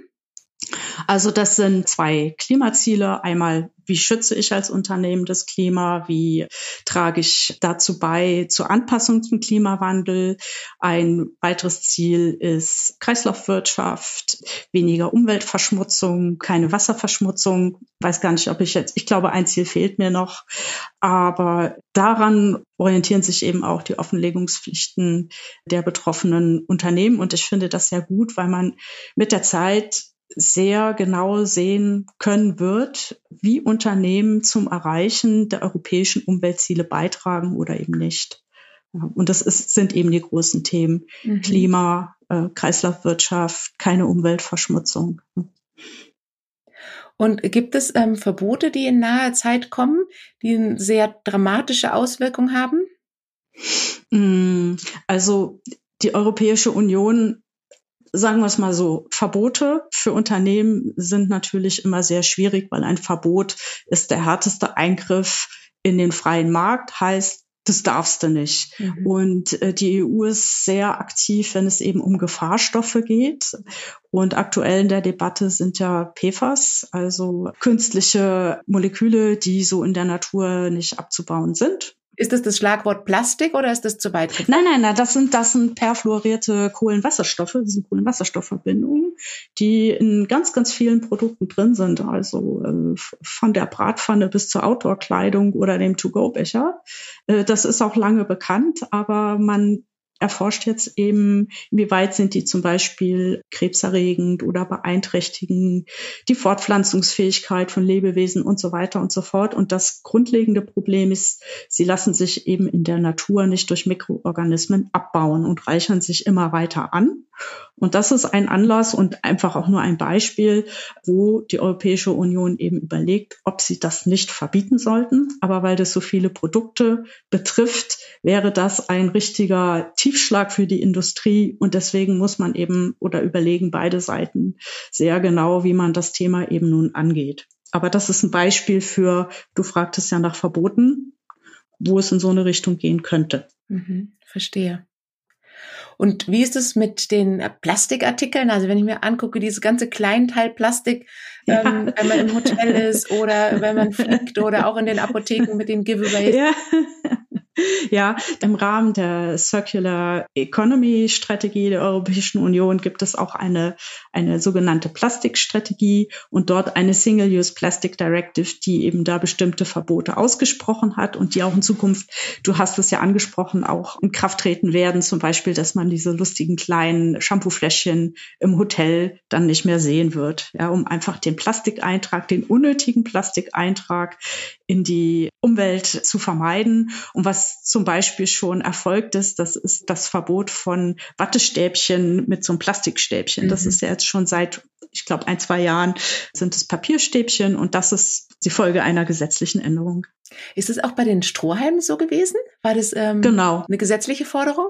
Also 1.08 1.32
das 1.32 1.56
sind 1.56 1.88
zwei 1.88 2.36
Klimaziele. 2.38 3.24
Einmal, 3.24 3.72
wie 3.86 3.98
schütze 3.98 4.36
ich 4.36 4.54
als 4.54 4.70
Unternehmen 4.70 5.26
das 5.26 5.46
Klima? 5.46 6.08
Wie 6.08 6.48
trage 6.86 7.22
ich 7.22 7.58
dazu 7.62 7.98
bei 7.98 8.46
zur 8.50 8.70
Anpassung 8.70 9.24
zum 9.24 9.40
Klimawandel? 9.40 10.38
Ein 10.80 11.28
weiteres 11.42 11.82
Ziel 11.82 12.38
ist 12.40 12.98
Kreislaufwirtschaft, 13.00 14.38
weniger 14.72 15.14
Umweltverschmutzung, 15.14 16.38
keine 16.38 16.72
Wasserverschmutzung. 16.72 17.80
Weiß 18.02 18.22
gar 18.22 18.34
nicht, 18.34 18.50
ob 18.50 18.62
ich 18.62 18.74
jetzt, 18.74 18.94
ich 18.96 19.06
glaube, 19.06 19.32
ein 19.32 19.48
Ziel 19.48 19.66
fehlt 19.66 19.98
mir 19.98 20.12
noch. 20.12 20.46
Aber 21.00 21.78
daran 21.94 22.64
orientieren 22.78 23.24
sich 23.24 23.44
eben 23.44 23.64
auch 23.64 23.82
die 23.82 23.98
Offenlegungspflichten 23.98 25.30
der 25.66 25.82
betroffenen 25.82 26.66
Unternehmen. 26.66 27.20
Und 27.20 27.34
ich 27.34 27.46
finde 27.46 27.70
das 27.70 27.90
sehr 27.90 28.02
gut, 28.02 28.38
weil 28.38 28.50
man 28.50 28.76
mit 29.16 29.32
der 29.32 29.42
Zeit 29.42 30.10
sehr 30.36 30.94
genau 30.94 31.44
sehen 31.46 32.06
können 32.20 32.60
wird, 32.60 33.22
wie 33.30 33.62
Unternehmen 33.62 34.44
zum 34.44 34.68
Erreichen 34.68 35.50
der 35.50 35.64
europäischen 35.64 36.24
Umweltziele 36.24 36.84
beitragen 36.84 37.56
oder 37.56 37.80
eben 37.80 37.98
nicht. 37.98 38.44
Und 38.92 39.30
das 39.30 39.42
ist, 39.42 39.74
sind 39.74 39.96
eben 39.96 40.12
die 40.12 40.22
großen 40.22 40.64
Themen. 40.64 41.06
Mhm. 41.24 41.42
Klima, 41.42 42.16
äh, 42.30 42.50
Kreislaufwirtschaft, 42.54 43.78
keine 43.78 44.08
Umweltverschmutzung. 44.08 45.22
Und 47.18 47.42
gibt 47.44 47.76
es 47.76 47.94
ähm, 47.96 48.16
Verbote, 48.16 48.72
die 48.72 48.88
in 48.88 49.00
naher 49.00 49.34
Zeit 49.34 49.70
kommen, 49.70 50.06
die 50.42 50.56
eine 50.56 50.80
sehr 50.80 51.16
dramatische 51.26 51.94
Auswirkungen 51.94 52.54
haben? 52.54 52.86
Mm, 54.10 54.76
also 55.06 55.62
die 56.02 56.16
Europäische 56.16 56.72
Union, 56.72 57.44
sagen 58.14 58.40
wir 58.40 58.46
es 58.46 58.58
mal 58.58 58.74
so, 58.74 59.08
Verbote 59.12 59.84
für 59.94 60.12
Unternehmen 60.12 60.94
sind 60.96 61.30
natürlich 61.30 61.86
immer 61.86 62.04
sehr 62.04 62.24
schwierig, 62.24 62.68
weil 62.72 62.84
ein 62.84 62.98
Verbot 62.98 63.56
ist 63.88 64.12
der 64.12 64.26
härteste 64.26 64.78
Eingriff 64.78 65.48
in 65.84 65.98
den 65.98 66.12
freien 66.12 66.52
Markt, 66.52 67.00
heißt, 67.00 67.46
das 67.66 67.84
darfst 67.84 68.24
du 68.24 68.30
nicht. 68.30 68.80
Mhm. 68.80 69.06
Und 69.06 69.62
äh, 69.62 69.74
die 69.74 70.04
EU 70.04 70.24
ist 70.24 70.66
sehr 70.66 71.00
aktiv, 71.00 71.54
wenn 71.54 71.68
es 71.68 71.82
eben 71.82 72.02
um 72.02 72.18
Gefahrstoffe 72.18 72.98
geht. 73.06 73.52
Und 74.12 74.36
aktuell 74.36 74.82
in 74.82 74.90
der 74.90 75.02
Debatte 75.02 75.50
sind 75.50 75.78
ja 75.78 76.12
PFAS, 76.16 76.88
also 76.92 77.52
künstliche 77.60 78.62
Moleküle, 78.66 79.38
die 79.38 79.64
so 79.64 79.84
in 79.84 79.94
der 79.94 80.06
Natur 80.06 80.70
nicht 80.72 80.98
abzubauen 80.98 81.54
sind. 81.54 81.96
Ist 82.20 82.34
das 82.34 82.42
das 82.42 82.58
Schlagwort 82.58 83.06
Plastik 83.06 83.54
oder 83.54 83.72
ist 83.72 83.86
das 83.86 83.98
zu 83.98 84.12
weit? 84.12 84.36
Gefallen? 84.36 84.48
Nein, 84.50 84.66
nein, 84.66 84.82
nein, 84.82 84.96
das 84.96 85.14
sind, 85.14 85.34
das 85.34 85.54
sind 85.54 85.76
perfluorierte 85.76 86.70
Kohlenwasserstoffe, 86.70 87.54
das 87.54 87.72
sind 87.72 87.88
Kohlenwasserstoffverbindungen, 87.88 89.16
die 89.58 89.90
in 89.92 90.28
ganz, 90.28 90.52
ganz 90.52 90.74
vielen 90.74 91.00
Produkten 91.00 91.48
drin 91.48 91.76
sind. 91.76 92.02
Also 92.02 92.62
äh, 92.66 92.96
von 93.24 93.54
der 93.54 93.68
Bratpfanne 93.68 94.28
bis 94.28 94.50
zur 94.50 94.66
Outdoor-Kleidung 94.66 95.54
oder 95.54 95.78
dem 95.78 95.96
To-Go-Becher. 95.96 96.82
Äh, 97.28 97.46
das 97.46 97.64
ist 97.64 97.82
auch 97.82 97.96
lange 97.96 98.26
bekannt, 98.26 98.82
aber 98.92 99.40
man 99.40 99.86
erforscht 100.20 100.66
jetzt 100.66 100.98
eben, 100.98 101.48
inwieweit 101.72 102.14
sind 102.14 102.34
die 102.34 102.44
zum 102.44 102.62
Beispiel 102.62 103.44
krebserregend 103.52 104.44
oder 104.44 104.66
beeinträchtigen 104.66 105.86
die 106.28 106.36
Fortpflanzungsfähigkeit 106.36 107.72
von 107.72 107.84
Lebewesen 107.84 108.44
und 108.44 108.60
so 108.60 108.72
weiter 108.72 109.02
und 109.02 109.12
so 109.12 109.22
fort. 109.22 109.56
Und 109.56 109.72
das 109.72 110.02
grundlegende 110.04 110.62
Problem 110.62 111.12
ist, 111.12 111.44
sie 111.70 111.86
lassen 111.86 112.14
sich 112.14 112.48
eben 112.48 112.68
in 112.68 112.84
der 112.84 113.00
Natur 113.00 113.48
nicht 113.48 113.70
durch 113.70 113.86
Mikroorganismen 113.86 114.90
abbauen 114.92 115.46
und 115.46 115.68
reichern 115.68 116.02
sich 116.02 116.26
immer 116.26 116.52
weiter 116.52 116.94
an. 116.94 117.24
Und 117.76 117.96
das 117.96 118.12
ist 118.12 118.26
ein 118.26 118.50
Anlass 118.50 118.94
und 118.94 119.24
einfach 119.24 119.56
auch 119.56 119.70
nur 119.70 119.80
ein 119.80 119.98
Beispiel, 119.98 120.66
wo 121.06 121.42
die 121.42 121.62
Europäische 121.62 122.12
Union 122.12 122.58
eben 122.58 122.82
überlegt, 122.82 123.40
ob 123.46 123.62
sie 123.62 123.80
das 123.80 124.06
nicht 124.06 124.32
verbieten 124.32 124.78
sollten. 124.78 125.30
Aber 125.40 125.64
weil 125.64 125.78
das 125.78 125.94
so 125.94 126.02
viele 126.02 126.30
Produkte 126.30 127.06
betrifft, 127.30 128.00
wäre 128.22 128.52
das 128.52 128.90
ein 128.90 129.10
richtiger 129.10 129.94
Tiefschlag 130.10 130.52
für 130.52 130.66
die 130.66 130.82
Industrie. 130.82 131.56
Und 131.60 131.76
deswegen 131.76 132.18
muss 132.18 132.40
man 132.40 132.56
eben 132.56 132.96
oder 133.00 133.22
überlegen 133.22 133.70
beide 133.70 134.02
Seiten 134.02 134.56
sehr 134.92 135.20
genau, 135.20 135.64
wie 135.64 135.74
man 135.74 135.94
das 135.94 136.14
Thema 136.14 136.50
eben 136.50 136.70
nun 136.70 136.96
angeht. 136.96 137.48
Aber 137.72 137.92
das 137.92 138.10
ist 138.10 138.24
ein 138.24 138.32
Beispiel 138.32 138.82
für, 138.82 139.30
du 139.54 139.62
fragtest 139.62 140.12
ja 140.12 140.18
nach 140.18 140.36
Verboten, 140.36 141.14
wo 141.78 142.00
es 142.00 142.12
in 142.12 142.20
so 142.20 142.30
eine 142.30 142.46
Richtung 142.46 142.78
gehen 142.78 143.04
könnte. 143.04 143.48
Mhm, 143.68 144.14
verstehe. 144.26 144.88
Und 145.98 146.28
wie 146.28 146.42
ist 146.42 146.56
es 146.56 146.76
mit 146.76 147.12
den 147.12 147.44
Plastikartikeln? 147.62 148.50
Also 148.50 148.68
wenn 148.68 148.78
ich 148.78 148.86
mir 148.86 149.04
angucke, 149.04 149.40
dieses 149.40 149.62
ganze 149.62 149.90
Kleinteil 149.90 150.50
Plastik, 150.50 151.08
ja. 151.46 151.62
ähm, 151.62 151.94
wenn 151.96 152.08
man 152.08 152.20
im 152.20 152.34
Hotel 152.34 152.72
ist 152.72 153.12
oder 153.12 153.62
wenn 153.62 153.76
man 153.76 153.92
fliegt 153.92 154.40
oder 154.40 154.66
auch 154.68 154.78
in 154.78 154.86
den 154.86 154.98
Apotheken 154.98 155.56
mit 155.56 155.70
den 155.70 155.84
Giveaways. 155.84 156.36
Ja. 156.36 156.52
Ja, 157.92 158.18
im 158.42 158.56
Rahmen 158.56 158.94
der 158.94 159.38
Circular 159.38 160.26
Economy 160.36 161.10
Strategie 161.10 161.70
der 161.70 161.82
Europäischen 161.82 162.42
Union 162.42 162.80
gibt 162.80 163.02
es 163.02 163.16
auch 163.16 163.36
eine, 163.36 163.76
eine 164.12 164.40
sogenannte 164.40 164.90
Plastikstrategie 164.90 166.12
und 166.30 166.50
dort 166.50 166.76
eine 166.76 166.94
Single-Use 166.94 167.54
Plastic 167.54 167.98
Directive, 167.98 168.56
die 168.64 168.86
eben 168.86 169.04
da 169.04 169.18
bestimmte 169.18 169.66
Verbote 169.66 170.18
ausgesprochen 170.18 170.98
hat 170.98 171.16
und 171.16 171.36
die 171.36 171.44
auch 171.44 171.56
in 171.56 171.62
Zukunft, 171.62 172.10
du 172.44 172.58
hast 172.58 172.80
es 172.80 172.92
ja 172.92 173.00
angesprochen, 173.00 173.64
auch 173.64 174.00
in 174.02 174.12
Kraft 174.12 174.40
treten 174.40 174.74
werden. 174.74 175.02
Zum 175.02 175.20
Beispiel, 175.20 175.54
dass 175.54 175.76
man 175.76 175.90
diese 175.90 176.12
lustigen 176.12 176.56
kleinen 176.56 177.22
Shampoofläschchen 177.22 178.16
im 178.40 178.58
Hotel 178.58 179.20
dann 179.30 179.46
nicht 179.46 179.66
mehr 179.66 179.80
sehen 179.80 180.14
wird, 180.14 180.52
ja, 180.54 180.70
um 180.70 180.86
einfach 180.88 181.18
den 181.18 181.36
Plastikeintrag, 181.36 182.28
den 182.28 182.44
unnötigen 182.44 183.04
Plastikeintrag 183.04 184.18
in 184.68 184.84
die 184.84 185.30
Umwelt 185.42 185.88
zu 185.88 186.20
vermeiden. 186.20 186.92
Und 187.14 187.26
was 187.26 187.49
zum 187.64 187.86
Beispiel 187.86 188.28
schon 188.28 188.62
erfolgt 188.62 189.16
ist, 189.16 189.40
das 189.40 189.56
ist 189.56 189.90
das 189.90 190.08
Verbot 190.08 190.50
von 190.50 191.00
Wattestäbchen 191.18 192.28
mit 192.28 192.44
so 192.44 192.54
einem 192.54 192.60
Plastikstäbchen. 192.60 193.46
Mhm. 193.46 193.50
Das 193.50 193.66
ist 193.66 193.82
ja 193.82 193.90
jetzt 193.90 194.06
schon 194.06 194.26
seit, 194.26 194.64
ich 194.92 195.06
glaube, 195.06 195.28
ein, 195.28 195.40
zwei 195.40 195.62
Jahren 195.62 195.96
sind 196.34 196.56
es 196.56 196.66
Papierstäbchen 196.66 197.56
und 197.56 197.76
das 197.76 197.92
ist 197.92 198.30
die 198.44 198.50
Folge 198.50 198.84
einer 198.84 199.06
gesetzlichen 199.06 199.62
Änderung. 199.62 200.08
Ist 200.56 200.70
es 200.70 200.80
auch 200.80 200.92
bei 200.92 201.04
den 201.04 201.22
Strohhalmen 201.24 201.82
so 201.82 201.98
gewesen? 201.98 202.38
War 202.62 202.76
das 202.76 202.94
ähm, 202.96 203.22
genau. 203.22 203.66
eine 203.68 203.78
gesetzliche 203.78 204.26
Forderung? 204.26 204.70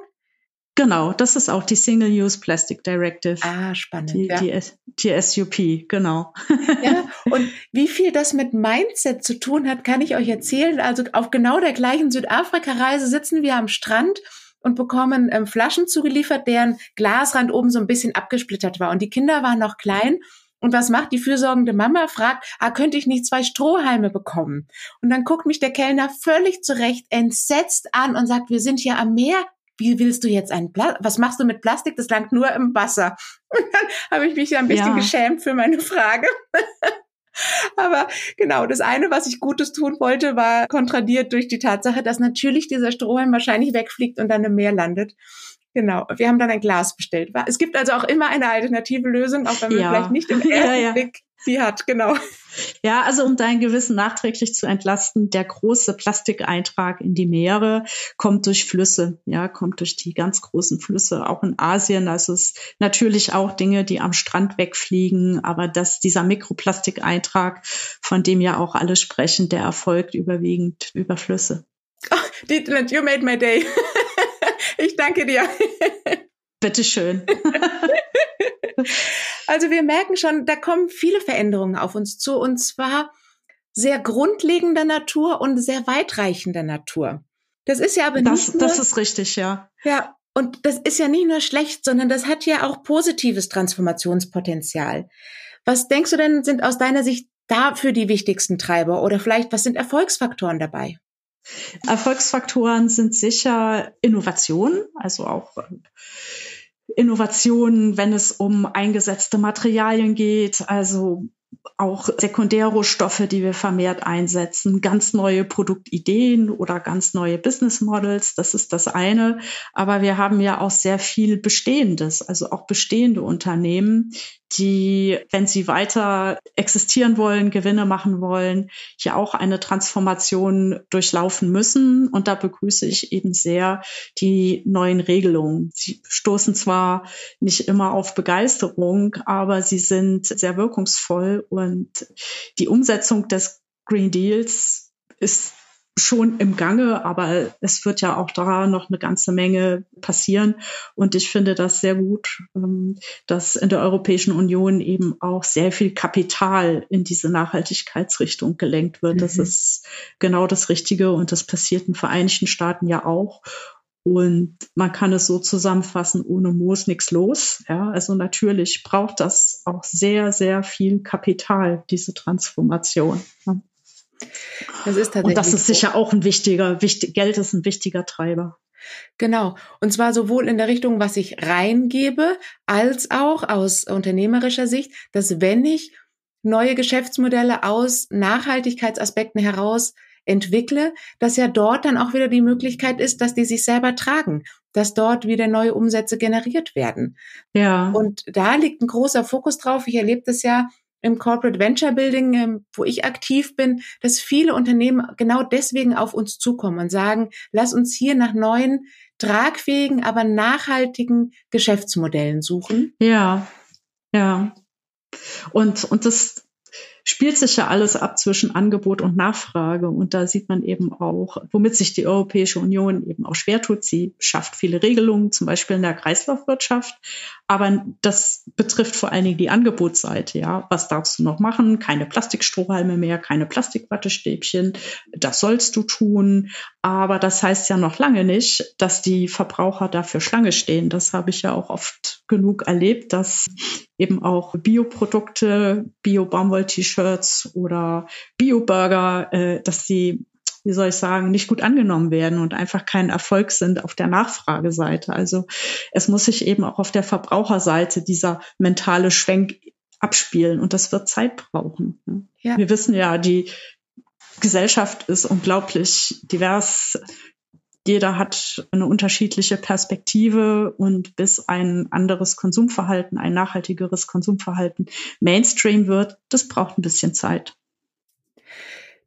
Genau, 0.80 1.12
das 1.12 1.36
ist 1.36 1.50
auch 1.50 1.64
die 1.64 1.76
Single-Use 1.76 2.40
Plastic 2.40 2.86
Directive. 2.86 3.38
Ah, 3.42 3.76
spannend. 3.76 4.14
Die, 4.14 4.28
ja. 4.28 4.40
die, 4.40 4.62
die 4.98 5.22
SUP, 5.22 5.90
genau. 5.90 6.34
Ja, 6.82 7.04
und 7.26 7.50
wie 7.74 7.90
viel 7.90 8.14
das 8.14 8.32
mit 8.32 8.54
Mindset 8.54 9.22
zu 9.26 9.40
tun 9.40 9.68
hat, 9.68 9.84
kann 9.84 10.00
ich 10.00 10.16
euch 10.16 10.30
erzählen. 10.30 10.80
Also 10.80 11.04
auf 11.12 11.32
genau 11.32 11.60
der 11.60 11.74
gleichen 11.74 12.12
Südafrika-Reise 12.12 13.08
sitzen 13.08 13.42
wir 13.42 13.58
am 13.58 13.68
Strand 13.68 14.22
und 14.62 14.76
bekommen 14.76 15.28
ähm, 15.34 15.48
Flaschen 15.48 15.86
zugeliefert, 15.86 16.48
deren 16.48 16.78
Glasrand 16.96 17.52
oben 17.52 17.72
so 17.72 17.80
ein 17.80 17.88
bisschen 17.88 18.16
abgesplittert 18.16 18.80
war. 18.80 18.92
Und 18.92 19.02
die 19.02 19.10
Kinder 19.10 19.44
waren 19.44 19.60
noch 19.60 19.76
klein. 19.76 20.20
Und 20.62 20.72
was 20.72 20.90
macht 20.90 21.12
die 21.12 21.18
fürsorgende 21.18 21.74
Mama? 21.74 22.08
Fragt, 22.08 22.46
ah, 22.60 22.72
könnte 22.72 22.96
ich 22.96 23.06
nicht 23.06 23.26
zwei 23.26 23.44
Strohhalme 23.44 24.12
bekommen? 24.12 24.70
Und 25.02 25.10
dann 25.10 25.26
guckt 25.26 25.46
mich 25.46 25.60
der 25.60 25.72
Kellner 25.72 26.10
völlig 26.22 26.62
zurecht 26.64 27.06
entsetzt 27.10 27.90
an 27.92 28.16
und 28.16 28.28
sagt, 28.28 28.50
wir 28.50 28.62
sind 28.62 28.80
hier 28.80 28.98
am 28.98 29.14
Meer 29.14 29.44
wie 29.80 30.00
willst 30.00 30.24
du 30.24 30.28
jetzt 30.28 30.52
ein 30.52 30.72
Pla 30.72 30.98
was 31.00 31.18
machst 31.18 31.40
du 31.40 31.46
mit 31.46 31.62
Plastik? 31.62 31.96
Das 31.96 32.10
langt 32.10 32.32
nur 32.32 32.52
im 32.52 32.74
Wasser. 32.76 33.16
Und 33.50 33.66
dann 33.72 33.90
habe 34.12 34.28
ich 34.28 34.36
mich 34.36 34.56
ein 34.58 34.68
bisschen 34.68 34.88
ja. 34.88 34.96
geschämt 34.96 35.42
für 35.42 35.54
meine 35.54 35.80
Frage. 35.80 36.28
Aber 37.78 38.08
genau, 38.38 38.66
das 38.66 38.82
eine, 38.82 39.10
was 39.10 39.28
ich 39.28 39.40
Gutes 39.40 39.72
tun 39.72 39.96
wollte, 40.00 40.36
war 40.36 40.68
kontradiert 40.68 41.32
durch 41.32 41.48
die 41.48 41.60
Tatsache, 41.60 42.04
dass 42.04 42.20
natürlich 42.20 42.68
dieser 42.68 42.92
Strohhalm 42.92 43.32
wahrscheinlich 43.32 43.74
wegfliegt 43.74 44.20
und 44.20 44.28
dann 44.28 44.44
im 44.44 44.56
Meer 44.56 44.74
landet. 44.74 45.16
Genau, 45.74 46.06
wir 46.16 46.28
haben 46.28 46.40
dann 46.40 46.50
ein 46.50 46.60
Glas 46.60 46.96
bestellt. 46.96 47.32
Es 47.46 47.58
gibt 47.58 47.78
also 47.78 47.94
auch 47.94 48.04
immer 48.04 48.28
eine 48.28 48.50
alternative 48.50 49.08
Lösung, 49.08 49.48
auch 49.48 49.62
wenn 49.62 49.72
man 49.72 49.80
ja. 49.80 49.90
vielleicht 49.90 50.12
nicht 50.12 50.30
im 50.32 50.42
ersten 50.50 50.74
ja, 50.74 50.76
ja. 50.76 50.92
Blick 50.92 51.20
die 51.46 51.62
hat, 51.62 51.88
genau. 51.88 52.16
Ja, 52.84 53.04
also 53.04 53.24
um 53.26 53.36
dein 53.36 53.60
Gewissen 53.60 53.96
nachträglich 53.96 54.54
zu 54.54 54.66
entlasten, 54.66 55.30
der 55.30 55.44
große 55.44 55.96
Plastikeintrag 55.96 57.02
in 57.02 57.14
die 57.14 57.28
Meere 57.28 57.84
kommt 58.18 58.46
durch 58.46 58.66
Flüsse, 58.66 59.20
ja, 59.26 59.48
kommt 59.48 59.80
durch 59.80 59.96
die 59.96 60.14
ganz 60.14 60.42
großen 60.42 60.80
Flüsse, 60.80 61.28
auch 61.28 61.44
in 61.44 61.56
Asien. 61.58 62.06
Das 62.06 62.30
ist 62.30 62.60
natürlich 62.80 63.34
auch 63.34 63.52
Dinge, 63.52 63.84
die 63.84 64.00
am 64.00 64.14
Strand 64.14 64.58
wegfliegen, 64.58 65.44
aber 65.44 65.68
dass 65.68 66.00
dieser 66.00 66.24
Mikroplastikeintrag, 66.24 67.66
von 67.66 68.24
dem 68.24 68.42
ja 68.42 68.58
auch 68.58 68.76
alle 68.76 68.96
sprechen, 68.96 69.50
der 69.50 69.62
erfolgt 69.62 70.16
überwiegend 70.16 70.92
über 70.94 71.18
Flüsse. 71.18 71.66
Oh, 72.12 72.48
Dietland, 72.50 72.92
you 72.92 73.04
made 73.04 73.26
my 73.26 73.38
day. 73.38 73.66
ich 74.78 74.96
danke 74.96 75.26
dir. 75.26 75.44
Bitteschön. 76.60 77.26
also 79.48 79.70
wir 79.70 79.84
merken 79.84 80.18
schon, 80.18 80.46
da 80.46 80.56
kommen 80.56 80.90
viele 80.90 81.22
Veränderungen 81.22 81.76
auf 81.76 81.96
uns 81.96 82.18
zu 82.18 82.38
und 82.38 82.58
zwar 82.58 83.14
sehr 83.72 84.00
grundlegender 84.00 84.84
Natur 84.84 85.42
und 85.42 85.58
sehr 85.58 85.88
weitreichender 85.88 86.64
Natur. 86.64 87.24
Das 87.66 87.80
ist 87.80 87.96
ja 87.96 88.08
aber 88.08 88.22
das, 88.22 88.48
nicht 88.48 88.54
nur, 88.56 88.68
Das 88.68 88.80
ist 88.80 88.98
richtig, 88.98 89.36
ja. 89.36 89.70
Ja, 89.84 90.16
und 90.34 90.66
das 90.66 90.78
ist 90.80 91.00
ja 91.00 91.08
nicht 91.08 91.28
nur 91.28 91.42
schlecht, 91.42 91.86
sondern 91.86 92.10
das 92.10 92.26
hat 92.26 92.46
ja 92.46 92.64
auch 92.64 92.84
positives 92.84 93.50
Transformationspotenzial. 93.50 95.10
Was 95.66 95.88
denkst 95.88 96.12
du 96.12 96.18
denn, 96.18 96.44
sind 96.44 96.64
aus 96.64 96.78
deiner 96.78 97.04
Sicht 97.04 97.30
dafür 97.48 97.92
die 97.92 98.10
wichtigsten 98.10 98.58
Treiber 98.58 99.04
oder 99.04 99.20
vielleicht 99.20 99.52
was 99.52 99.64
sind 99.64 99.76
Erfolgsfaktoren 99.76 100.60
dabei? 100.60 100.98
Erfolgsfaktoren 101.88 102.90
sind 102.90 103.16
sicher 103.16 103.94
Innovation, 104.02 104.84
also 104.96 105.26
auch 105.26 105.58
Innovationen, 106.96 107.98
wenn 107.98 108.14
es 108.14 108.32
um 108.32 108.66
eingesetzte 108.66 109.38
Materialien 109.38 110.16
geht, 110.16 110.68
also 110.68 111.24
auch 111.78 112.10
Sekundärrohstoffe, 112.18 113.24
die 113.30 113.42
wir 113.42 113.54
vermehrt 113.54 114.04
einsetzen, 114.04 114.82
ganz 114.82 115.14
neue 115.14 115.46
Produktideen 115.46 116.50
oder 116.50 116.80
ganz 116.80 117.14
neue 117.14 117.38
Business 117.38 117.82
Models, 117.82 118.36
das 118.36 118.54
ist 118.54 118.74
das 118.74 118.88
eine. 118.88 119.40
Aber 119.74 120.02
wir 120.02 120.18
haben 120.18 120.42
ja 120.42 120.60
auch 120.60 120.72
sehr 120.72 121.00
viel 121.00 121.38
Bestehendes, 121.38 122.22
also 122.22 122.52
auch 122.52 122.68
bestehende 122.68 123.22
Unternehmen, 123.22 124.12
die, 124.58 125.20
wenn 125.32 125.48
sie 125.48 125.68
weiter 125.68 126.40
existieren 126.56 127.18
wollen, 127.18 127.52
Gewinne 127.52 127.86
machen 127.86 128.20
wollen, 128.22 128.70
hier 128.98 129.16
auch 129.16 129.34
eine 129.34 129.60
Transformation 129.60 130.80
durchlaufen 130.90 131.52
müssen. 131.52 132.08
Und 132.08 132.28
da 132.28 132.36
begrüße 132.36 132.86
ich 132.88 133.12
eben 133.12 133.34
sehr 133.34 133.82
die 134.20 134.64
neuen 134.66 135.00
Regelungen. 135.00 135.72
Sie 135.74 136.02
stoßen 136.08 136.56
zwar 136.56 137.08
nicht 137.40 137.68
immer 137.68 137.94
auf 137.94 138.16
Begeisterung, 138.16 139.16
aber 139.26 139.62
sie 139.62 139.80
sind 139.80 140.26
sehr 140.26 140.58
wirkungsvoll 140.58 141.46
und 141.50 142.08
die 142.58 142.68
Umsetzung 142.68 143.28
des 143.28 143.62
Green 143.86 144.12
Deals 144.12 144.94
ist 145.20 145.54
schon 145.98 146.40
im 146.40 146.56
Gange, 146.56 147.06
aber 147.06 147.54
es 147.62 147.86
wird 147.86 148.02
ja 148.02 148.16
auch 148.18 148.32
da 148.32 148.68
noch 148.68 148.90
eine 148.90 149.00
ganze 149.00 149.32
Menge 149.32 149.86
passieren. 150.02 150.56
Und 150.96 151.16
ich 151.16 151.30
finde 151.30 151.56
das 151.56 151.82
sehr 151.82 151.96
gut, 151.96 152.42
ähm, 152.56 152.98
dass 153.28 153.56
in 153.56 153.70
der 153.70 153.82
Europäischen 153.82 154.32
Union 154.32 154.82
eben 154.82 155.16
auch 155.20 155.44
sehr 155.44 155.72
viel 155.72 155.94
Kapital 155.94 156.86
in 156.90 157.04
diese 157.04 157.30
Nachhaltigkeitsrichtung 157.30 158.58
gelenkt 158.58 159.02
wird. 159.02 159.16
Mhm. 159.16 159.20
Das 159.20 159.38
ist 159.38 159.86
genau 160.20 160.48
das 160.48 160.70
Richtige 160.70 161.12
und 161.12 161.32
das 161.32 161.44
passiert 161.44 161.84
in 161.84 161.94
den 161.94 161.96
Vereinigten 161.96 162.48
Staaten 162.48 162.88
ja 162.88 163.06
auch. 163.06 163.42
Und 164.04 164.58
man 164.76 164.92
kann 164.92 165.12
es 165.14 165.28
so 165.28 165.40
zusammenfassen, 165.40 166.22
ohne 166.22 166.52
Moos 166.52 166.88
nichts 166.88 167.12
los. 167.12 167.64
Ja, 167.68 167.90
also 167.90 168.16
natürlich 168.16 168.84
braucht 168.84 169.20
das 169.20 169.62
auch 169.66 169.84
sehr, 169.84 170.32
sehr 170.32 170.64
viel 170.64 171.04
Kapital, 171.04 171.84
diese 171.90 172.14
Transformation. 172.14 173.22
Das 174.86 174.96
ist 174.96 175.14
tatsächlich. 175.14 175.26
Und 175.26 175.38
das 175.38 175.54
ist 175.54 175.68
sicher 175.68 175.96
auch 175.96 176.14
ein 176.14 176.24
wichtiger, 176.24 176.82
wichtig, 176.82 177.14
Geld 177.14 177.38
ist 177.38 177.54
ein 177.54 177.66
wichtiger 177.66 178.06
Treiber. 178.06 178.58
Genau. 179.18 179.56
Und 179.82 179.92
zwar 179.92 180.14
sowohl 180.14 180.48
in 180.48 180.58
der 180.58 180.68
Richtung, 180.68 181.00
was 181.00 181.18
ich 181.18 181.46
reingebe, 181.46 182.38
als 182.66 183.12
auch 183.12 183.48
aus 183.48 183.84
unternehmerischer 183.84 184.68
Sicht, 184.68 184.92
dass 185.12 185.42
wenn 185.42 185.66
ich 185.66 185.96
neue 186.42 186.76
Geschäftsmodelle 186.76 187.64
aus 187.64 188.08
Nachhaltigkeitsaspekten 188.10 189.42
heraus 189.42 189.94
entwickle, 190.26 190.94
dass 191.18 191.38
ja 191.38 191.48
dort 191.48 191.86
dann 191.86 191.98
auch 191.98 192.14
wieder 192.14 192.28
die 192.28 192.42
Möglichkeit 192.42 193.02
ist, 193.02 193.20
dass 193.20 193.34
die 193.34 193.46
sich 193.46 193.66
selber 193.66 193.96
tragen, 193.96 194.44
dass 194.74 194.94
dort 194.94 195.26
wieder 195.26 195.48
neue 195.48 195.74
Umsätze 195.74 196.18
generiert 196.18 196.76
werden. 196.76 197.18
Ja. 197.54 197.90
Und 197.92 198.24
da 198.28 198.56
liegt 198.56 198.82
ein 198.82 198.88
großer 198.88 199.24
Fokus 199.24 199.58
drauf. 199.58 199.88
Ich 199.88 199.96
erlebe 199.96 200.22
das 200.26 200.44
ja 200.44 200.70
im 201.02 201.18
Corporate 201.18 201.60
Venture 201.60 201.92
Building, 201.92 202.34
ähm, 202.34 202.66
wo 202.74 202.84
ich 202.84 203.06
aktiv 203.06 203.56
bin, 203.56 203.82
dass 204.02 204.20
viele 204.20 204.54
Unternehmen 204.54 205.08
genau 205.18 205.44
deswegen 205.44 205.96
auf 205.96 206.14
uns 206.14 206.38
zukommen 206.38 206.80
und 206.80 206.92
sagen, 206.92 207.30
lass 207.52 207.74
uns 207.74 207.96
hier 207.96 208.16
nach 208.16 208.34
neuen, 208.34 208.86
tragfähigen, 209.18 210.04
aber 210.04 210.24
nachhaltigen 210.24 211.32
Geschäftsmodellen 211.52 212.42
suchen. 212.42 212.94
Ja, 213.00 213.48
ja. 214.14 214.54
Und, 215.52 215.84
und 215.86 216.06
das 216.06 216.49
spielt 217.10 217.38
sich 217.38 217.58
ja 217.58 217.68
alles 217.68 217.96
ab 217.96 218.18
zwischen 218.20 218.54
Angebot 218.56 219.02
und 219.02 219.18
Nachfrage. 219.18 219.90
Und 219.90 220.14
da 220.14 220.28
sieht 220.28 220.48
man 220.48 220.64
eben 220.64 220.94
auch, 220.94 221.38
womit 221.52 221.76
sich 221.76 221.94
die 221.94 222.06
Europäische 222.06 222.60
Union 222.60 223.06
eben 223.10 223.26
auch 223.26 223.36
schwer 223.36 223.62
tut. 223.62 223.84
Sie 223.84 224.14
schafft 224.20 224.56
viele 224.56 224.84
Regelungen, 224.84 225.32
zum 225.32 225.48
Beispiel 225.48 225.78
in 225.78 225.82
der 225.82 225.96
Kreislaufwirtschaft. 225.96 226.96
Aber 227.48 227.84
das 228.02 228.44
betrifft 228.56 228.96
vor 228.96 229.12
allen 229.12 229.24
Dingen 229.24 229.38
die 229.38 229.50
Angebotsseite. 229.50 230.38
Ja, 230.38 230.68
was 230.70 230.88
darfst 230.88 231.20
du 231.20 231.24
noch 231.24 231.40
machen? 231.40 231.80
Keine 231.80 232.06
Plastikstrohhalme 232.06 232.96
mehr, 232.96 233.18
keine 233.18 233.48
Plastikwattestäbchen. 233.48 234.74
Das 235.12 235.40
sollst 235.40 235.76
du 235.76 235.84
tun. 235.84 236.52
Aber 236.82 237.18
das 237.18 237.42
heißt 237.42 237.70
ja 237.70 237.78
noch 237.78 237.98
lange 237.98 238.24
nicht, 238.24 238.76
dass 238.78 239.02
die 239.02 239.28
Verbraucher 239.28 239.88
dafür 239.88 240.22
Schlange 240.22 240.52
stehen. 240.52 240.90
Das 240.90 241.14
habe 241.14 241.32
ich 241.32 241.42
ja 241.42 241.54
auch 241.54 241.70
oft 241.70 242.24
genug 242.28 242.68
erlebt, 242.68 243.14
dass 243.14 243.48
eben 244.00 244.24
auch 244.24 244.56
Bioprodukte, 244.58 245.86
Bio-Baumwoll-T-Shirts 246.02 247.52
oder 247.54 248.08
Bio-Burger, 248.38 249.32
äh, 249.32 249.62
dass 249.62 249.86
die 249.86 250.26
wie 250.66 250.74
soll 250.74 250.90
ich 250.90 250.96
sagen, 250.96 251.32
nicht 251.32 251.48
gut 251.48 251.62
angenommen 251.62 252.12
werden 252.12 252.40
und 252.40 252.54
einfach 252.54 252.86
kein 252.86 253.10
Erfolg 253.10 253.52
sind 253.52 253.84
auf 253.84 253.96
der 253.96 254.08
Nachfrageseite. 254.08 255.14
Also 255.14 255.46
es 255.94 256.10
muss 256.10 256.26
sich 256.26 256.46
eben 256.46 256.66
auch 256.66 256.80
auf 256.80 256.92
der 256.92 257.02
Verbraucherseite 257.02 258.04
dieser 258.04 258.42
mentale 258.58 259.10
Schwenk 259.10 259.56
abspielen 260.00 260.60
und 260.60 260.74
das 260.74 260.92
wird 260.92 261.08
Zeit 261.08 261.38
brauchen. 261.52 262.02
Ne? 262.06 262.28
Ja. 262.42 262.58
Wir 262.58 262.70
wissen 262.70 262.94
ja, 262.94 263.18
die 263.18 263.50
Gesellschaft 264.42 265.10
ist 265.10 265.26
unglaublich 265.26 266.20
divers. 266.24 267.00
Jeder 267.88 268.18
hat 268.18 268.68
eine 268.72 268.86
unterschiedliche 268.86 269.58
Perspektive 269.58 270.74
und 270.78 271.16
bis 271.16 271.48
ein 271.48 271.88
anderes 271.92 272.36
Konsumverhalten, 272.36 273.18
ein 273.18 273.34
nachhaltigeres 273.34 274.06
Konsumverhalten 274.06 274.88
Mainstream 275.20 275.88
wird, 275.88 276.18
das 276.30 276.48
braucht 276.48 276.78
ein 276.78 276.82
bisschen 276.82 277.14
Zeit. 277.14 277.56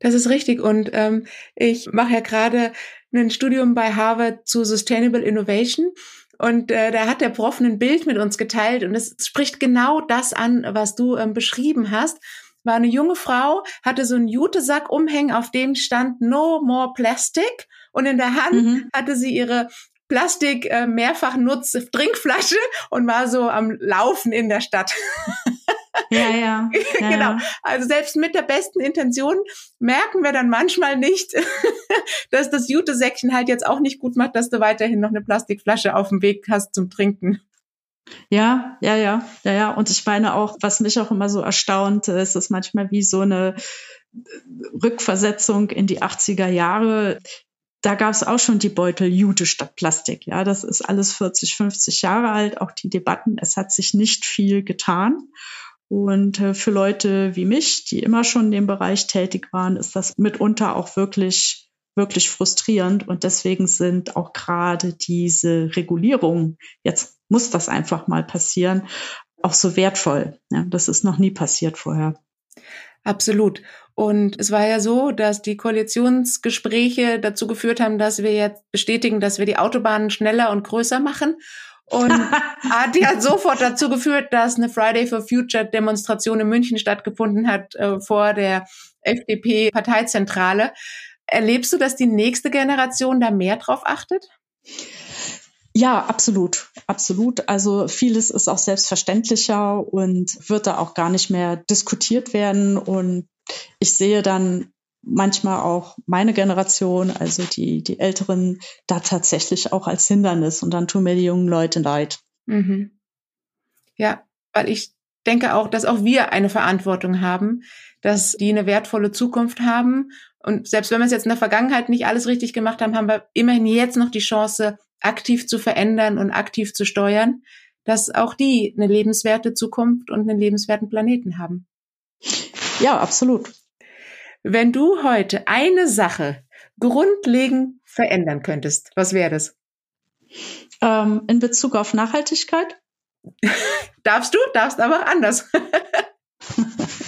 Das 0.00 0.14
ist 0.14 0.28
richtig. 0.28 0.60
Und 0.60 0.90
ähm, 0.92 1.26
ich 1.54 1.92
mache 1.92 2.14
ja 2.14 2.20
gerade 2.20 2.72
ein 3.14 3.30
Studium 3.30 3.74
bei 3.74 3.92
Harvard 3.92 4.48
zu 4.48 4.64
Sustainable 4.64 5.22
Innovation. 5.22 5.92
Und 6.38 6.72
äh, 6.72 6.90
da 6.90 7.06
hat 7.06 7.20
der 7.20 7.28
Prof 7.28 7.60
ein 7.60 7.78
Bild 7.78 8.06
mit 8.06 8.18
uns 8.18 8.36
geteilt 8.36 8.82
und 8.82 8.96
es 8.96 9.14
spricht 9.20 9.60
genau 9.60 10.00
das 10.00 10.32
an, 10.32 10.66
was 10.70 10.96
du 10.96 11.16
ähm, 11.16 11.34
beschrieben 11.34 11.92
hast. 11.92 12.18
War 12.64 12.74
eine 12.74 12.88
junge 12.88 13.14
Frau, 13.14 13.62
hatte 13.84 14.04
so 14.04 14.16
einen 14.16 14.28
Jutesack 14.28 14.90
umhängen, 14.90 15.30
auf 15.32 15.50
dem 15.52 15.76
stand 15.76 16.20
No 16.20 16.60
More 16.60 16.94
Plastic. 16.94 17.68
Und 17.92 18.06
in 18.06 18.16
der 18.16 18.34
Hand 18.34 18.54
mhm. 18.54 18.90
hatte 18.94 19.16
sie 19.16 19.34
ihre 19.34 19.68
Plastik 20.08 20.66
äh, 20.70 20.86
mehrfach 20.86 21.36
nutz 21.36 21.72
Trinkflasche 21.72 22.56
und 22.90 23.06
war 23.06 23.28
so 23.28 23.48
am 23.48 23.70
Laufen 23.80 24.32
in 24.32 24.50
der 24.50 24.60
Stadt. 24.60 24.92
Ja, 26.10 26.28
ja. 26.36 26.70
ja 27.00 27.10
genau. 27.10 27.36
Also 27.62 27.88
selbst 27.88 28.16
mit 28.16 28.34
der 28.34 28.42
besten 28.42 28.80
Intention 28.80 29.38
merken 29.78 30.22
wir 30.22 30.32
dann 30.32 30.50
manchmal 30.50 30.98
nicht, 30.98 31.32
dass 32.30 32.50
das 32.50 32.68
Jute-Säckchen 32.68 33.34
halt 33.34 33.48
jetzt 33.48 33.66
auch 33.66 33.80
nicht 33.80 34.00
gut 34.00 34.16
macht, 34.16 34.36
dass 34.36 34.50
du 34.50 34.60
weiterhin 34.60 35.00
noch 35.00 35.08
eine 35.08 35.22
Plastikflasche 35.22 35.96
auf 35.96 36.10
dem 36.10 36.20
Weg 36.20 36.44
hast 36.50 36.74
zum 36.74 36.90
Trinken. 36.90 37.40
Ja, 38.28 38.76
ja, 38.82 38.96
ja, 38.96 39.26
ja, 39.44 39.52
ja. 39.52 39.70
Und 39.70 39.88
ich 39.88 40.04
meine 40.04 40.34
auch, 40.34 40.58
was 40.60 40.80
mich 40.80 40.98
auch 41.00 41.10
immer 41.10 41.30
so 41.30 41.40
erstaunt, 41.40 42.08
ist 42.08 42.36
es 42.36 42.50
manchmal 42.50 42.90
wie 42.90 43.02
so 43.02 43.20
eine 43.20 43.54
Rückversetzung 44.82 45.70
in 45.70 45.86
die 45.86 46.02
80er 46.02 46.48
Jahre. 46.48 47.18
Da 47.82 47.96
gab 47.96 48.12
es 48.12 48.22
auch 48.22 48.38
schon 48.38 48.60
die 48.60 48.68
Beutel 48.68 49.08
Jute 49.08 49.44
statt 49.44 49.74
Plastik. 49.74 50.26
Ja, 50.26 50.44
das 50.44 50.62
ist 50.62 50.82
alles 50.82 51.12
40, 51.12 51.56
50 51.56 52.02
Jahre 52.02 52.30
alt. 52.30 52.60
Auch 52.60 52.70
die 52.70 52.88
Debatten. 52.88 53.36
Es 53.38 53.56
hat 53.56 53.72
sich 53.72 53.92
nicht 53.92 54.24
viel 54.24 54.62
getan. 54.62 55.18
Und 55.88 56.40
äh, 56.40 56.54
für 56.54 56.70
Leute 56.70 57.36
wie 57.36 57.44
mich, 57.44 57.84
die 57.84 57.98
immer 57.98 58.24
schon 58.24 58.46
in 58.46 58.50
dem 58.52 58.66
Bereich 58.66 59.08
tätig 59.08 59.48
waren, 59.52 59.76
ist 59.76 59.94
das 59.94 60.16
mitunter 60.16 60.76
auch 60.76 60.96
wirklich, 60.96 61.68
wirklich 61.96 62.30
frustrierend. 62.30 63.06
Und 63.08 63.24
deswegen 63.24 63.66
sind 63.66 64.16
auch 64.16 64.32
gerade 64.32 64.94
diese 64.94 65.70
Regulierungen, 65.76 66.56
jetzt 66.82 67.18
muss 67.28 67.50
das 67.50 67.68
einfach 67.68 68.06
mal 68.06 68.24
passieren, 68.24 68.86
auch 69.42 69.52
so 69.52 69.76
wertvoll. 69.76 70.38
Ja, 70.50 70.64
das 70.66 70.88
ist 70.88 71.04
noch 71.04 71.18
nie 71.18 71.32
passiert 71.32 71.76
vorher. 71.76 72.14
Absolut. 73.04 73.62
Und 73.94 74.38
es 74.40 74.50
war 74.50 74.66
ja 74.66 74.80
so, 74.80 75.10
dass 75.10 75.42
die 75.42 75.56
Koalitionsgespräche 75.56 77.18
dazu 77.18 77.46
geführt 77.46 77.80
haben, 77.80 77.98
dass 77.98 78.22
wir 78.22 78.32
jetzt 78.32 78.62
bestätigen, 78.70 79.20
dass 79.20 79.38
wir 79.38 79.46
die 79.46 79.58
Autobahnen 79.58 80.10
schneller 80.10 80.50
und 80.50 80.64
größer 80.64 81.00
machen. 81.00 81.36
Und 81.86 82.10
hat, 82.70 82.94
die 82.94 83.06
hat 83.06 83.22
sofort 83.22 83.60
dazu 83.60 83.90
geführt, 83.90 84.32
dass 84.32 84.56
eine 84.56 84.68
Friday 84.68 85.06
for 85.06 85.20
Future 85.20 85.66
Demonstration 85.66 86.40
in 86.40 86.48
München 86.48 86.78
stattgefunden 86.78 87.48
hat 87.48 87.74
äh, 87.74 88.00
vor 88.00 88.32
der 88.32 88.66
FDP-Parteizentrale. 89.02 90.72
Erlebst 91.26 91.72
du, 91.72 91.78
dass 91.78 91.96
die 91.96 92.06
nächste 92.06 92.50
Generation 92.50 93.20
da 93.20 93.30
mehr 93.30 93.56
drauf 93.56 93.82
achtet? 93.84 94.28
Ja, 95.74 96.04
absolut, 96.04 96.70
absolut. 96.86 97.48
Also 97.48 97.88
vieles 97.88 98.30
ist 98.30 98.48
auch 98.48 98.58
selbstverständlicher 98.58 99.86
und 99.86 100.48
wird 100.48 100.66
da 100.66 100.78
auch 100.78 100.94
gar 100.94 101.08
nicht 101.08 101.30
mehr 101.30 101.56
diskutiert 101.56 102.34
werden. 102.34 102.76
Und 102.76 103.28
ich 103.78 103.96
sehe 103.96 104.22
dann 104.22 104.72
manchmal 105.02 105.60
auch 105.60 105.96
meine 106.06 106.34
Generation, 106.34 107.10
also 107.10 107.42
die, 107.44 107.82
die 107.82 107.98
Älteren, 107.98 108.60
da 108.86 109.00
tatsächlich 109.00 109.72
auch 109.72 109.86
als 109.86 110.06
Hindernis. 110.06 110.62
Und 110.62 110.72
dann 110.74 110.88
tun 110.88 111.04
mir 111.04 111.14
die 111.14 111.24
jungen 111.24 111.48
Leute 111.48 111.80
leid. 111.80 112.20
Mhm. 112.46 112.98
Ja, 113.96 114.22
weil 114.52 114.68
ich 114.68 114.92
denke 115.26 115.54
auch, 115.54 115.68
dass 115.68 115.84
auch 115.84 116.04
wir 116.04 116.32
eine 116.32 116.50
Verantwortung 116.50 117.20
haben, 117.20 117.62
dass 118.02 118.32
die 118.32 118.50
eine 118.50 118.66
wertvolle 118.66 119.10
Zukunft 119.10 119.60
haben. 119.60 120.10
Und 120.40 120.68
selbst 120.68 120.90
wenn 120.90 120.98
wir 120.98 121.06
es 121.06 121.12
jetzt 121.12 121.24
in 121.24 121.30
der 121.30 121.38
Vergangenheit 121.38 121.88
nicht 121.88 122.06
alles 122.06 122.26
richtig 122.26 122.52
gemacht 122.52 122.82
haben, 122.82 122.96
haben 122.96 123.08
wir 123.08 123.26
immerhin 123.32 123.66
jetzt 123.66 123.96
noch 123.96 124.10
die 124.10 124.18
Chance, 124.18 124.76
aktiv 125.02 125.46
zu 125.46 125.58
verändern 125.58 126.18
und 126.18 126.30
aktiv 126.30 126.74
zu 126.74 126.84
steuern, 126.84 127.42
dass 127.84 128.10
auch 128.10 128.34
die 128.34 128.74
eine 128.76 128.86
lebenswerte 128.86 129.54
Zukunft 129.54 130.10
und 130.10 130.28
einen 130.28 130.38
lebenswerten 130.38 130.88
Planeten 130.88 131.38
haben. 131.38 131.66
Ja, 132.80 132.98
absolut. 132.98 133.52
Wenn 134.42 134.72
du 134.72 135.02
heute 135.02 135.46
eine 135.46 135.88
Sache 135.88 136.44
grundlegend 136.78 137.80
verändern 137.84 138.42
könntest, 138.42 138.90
was 138.96 139.12
wäre 139.12 139.30
das? 139.30 139.56
Ähm, 140.80 141.22
in 141.28 141.38
Bezug 141.38 141.76
auf 141.76 141.94
Nachhaltigkeit? 141.94 142.80
darfst 144.02 144.34
du, 144.34 144.38
darfst 144.52 144.80
aber 144.80 145.06
anders. 145.06 145.48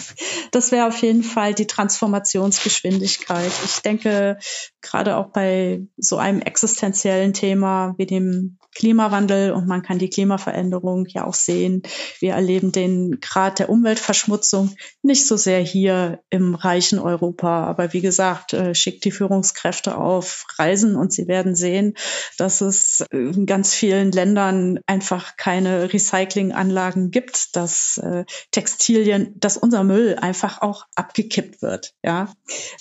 das 0.55 0.71
wäre 0.71 0.87
auf 0.87 0.99
jeden 0.99 1.25
Fall 1.25 1.53
die 1.53 1.67
Transformationsgeschwindigkeit. 1.67 3.51
Ich 3.64 3.81
denke, 3.81 4.38
gerade 4.83 5.17
auch 5.17 5.33
bei 5.33 5.83
so 5.97 6.17
einem 6.17 6.40
existenziellen 6.40 7.33
Thema 7.33 7.95
wie 7.99 8.07
dem 8.07 8.59
Klimawandel 8.75 9.53
und 9.53 9.67
man 9.67 9.83
kann 9.83 9.99
die 9.99 10.11
Klimaveränderung 10.11 11.07
ja 11.07 11.25
auch 11.25 11.35
sehen. 11.35 11.83
Wir 12.19 12.35
erleben 12.35 12.73
den 12.73 13.21
Grad 13.21 13.61
der 13.61 13.71
Umweltverschmutzung 13.71 14.75
nicht 15.03 15.27
so 15.27 15.37
sehr 15.37 15.61
hier 15.61 16.21
im 16.29 16.55
reichen 16.55 16.99
Europa. 16.99 17.64
Aber 17.64 17.93
wie 17.93 18.01
gesagt, 18.01 18.53
äh, 18.53 18.75
schickt 18.75 19.05
die 19.05 19.12
Führungskräfte 19.12 19.97
auf 19.97 20.47
Reisen 20.59 20.97
und 20.97 21.12
sie 21.12 21.29
werden 21.29 21.55
sehen, 21.55 21.95
dass 22.37 22.61
es 22.61 23.05
in 23.11 23.47
ganz 23.47 23.75
vielen 23.75 24.11
Ländern 24.11 24.81
einfach 24.87 25.37
keine 25.37 25.93
Recyclinganlagen 25.93 27.11
gibt, 27.11 27.55
dass 27.57 27.99
äh, 27.99 28.25
Textilien, 28.51 29.35
dass 29.38 29.57
unser 29.57 29.85
Müll 29.85 30.17
einfach 30.45 30.63
auch 30.63 30.87
abgekippt 30.95 31.61
wird. 31.63 31.95
Ja, 32.03 32.33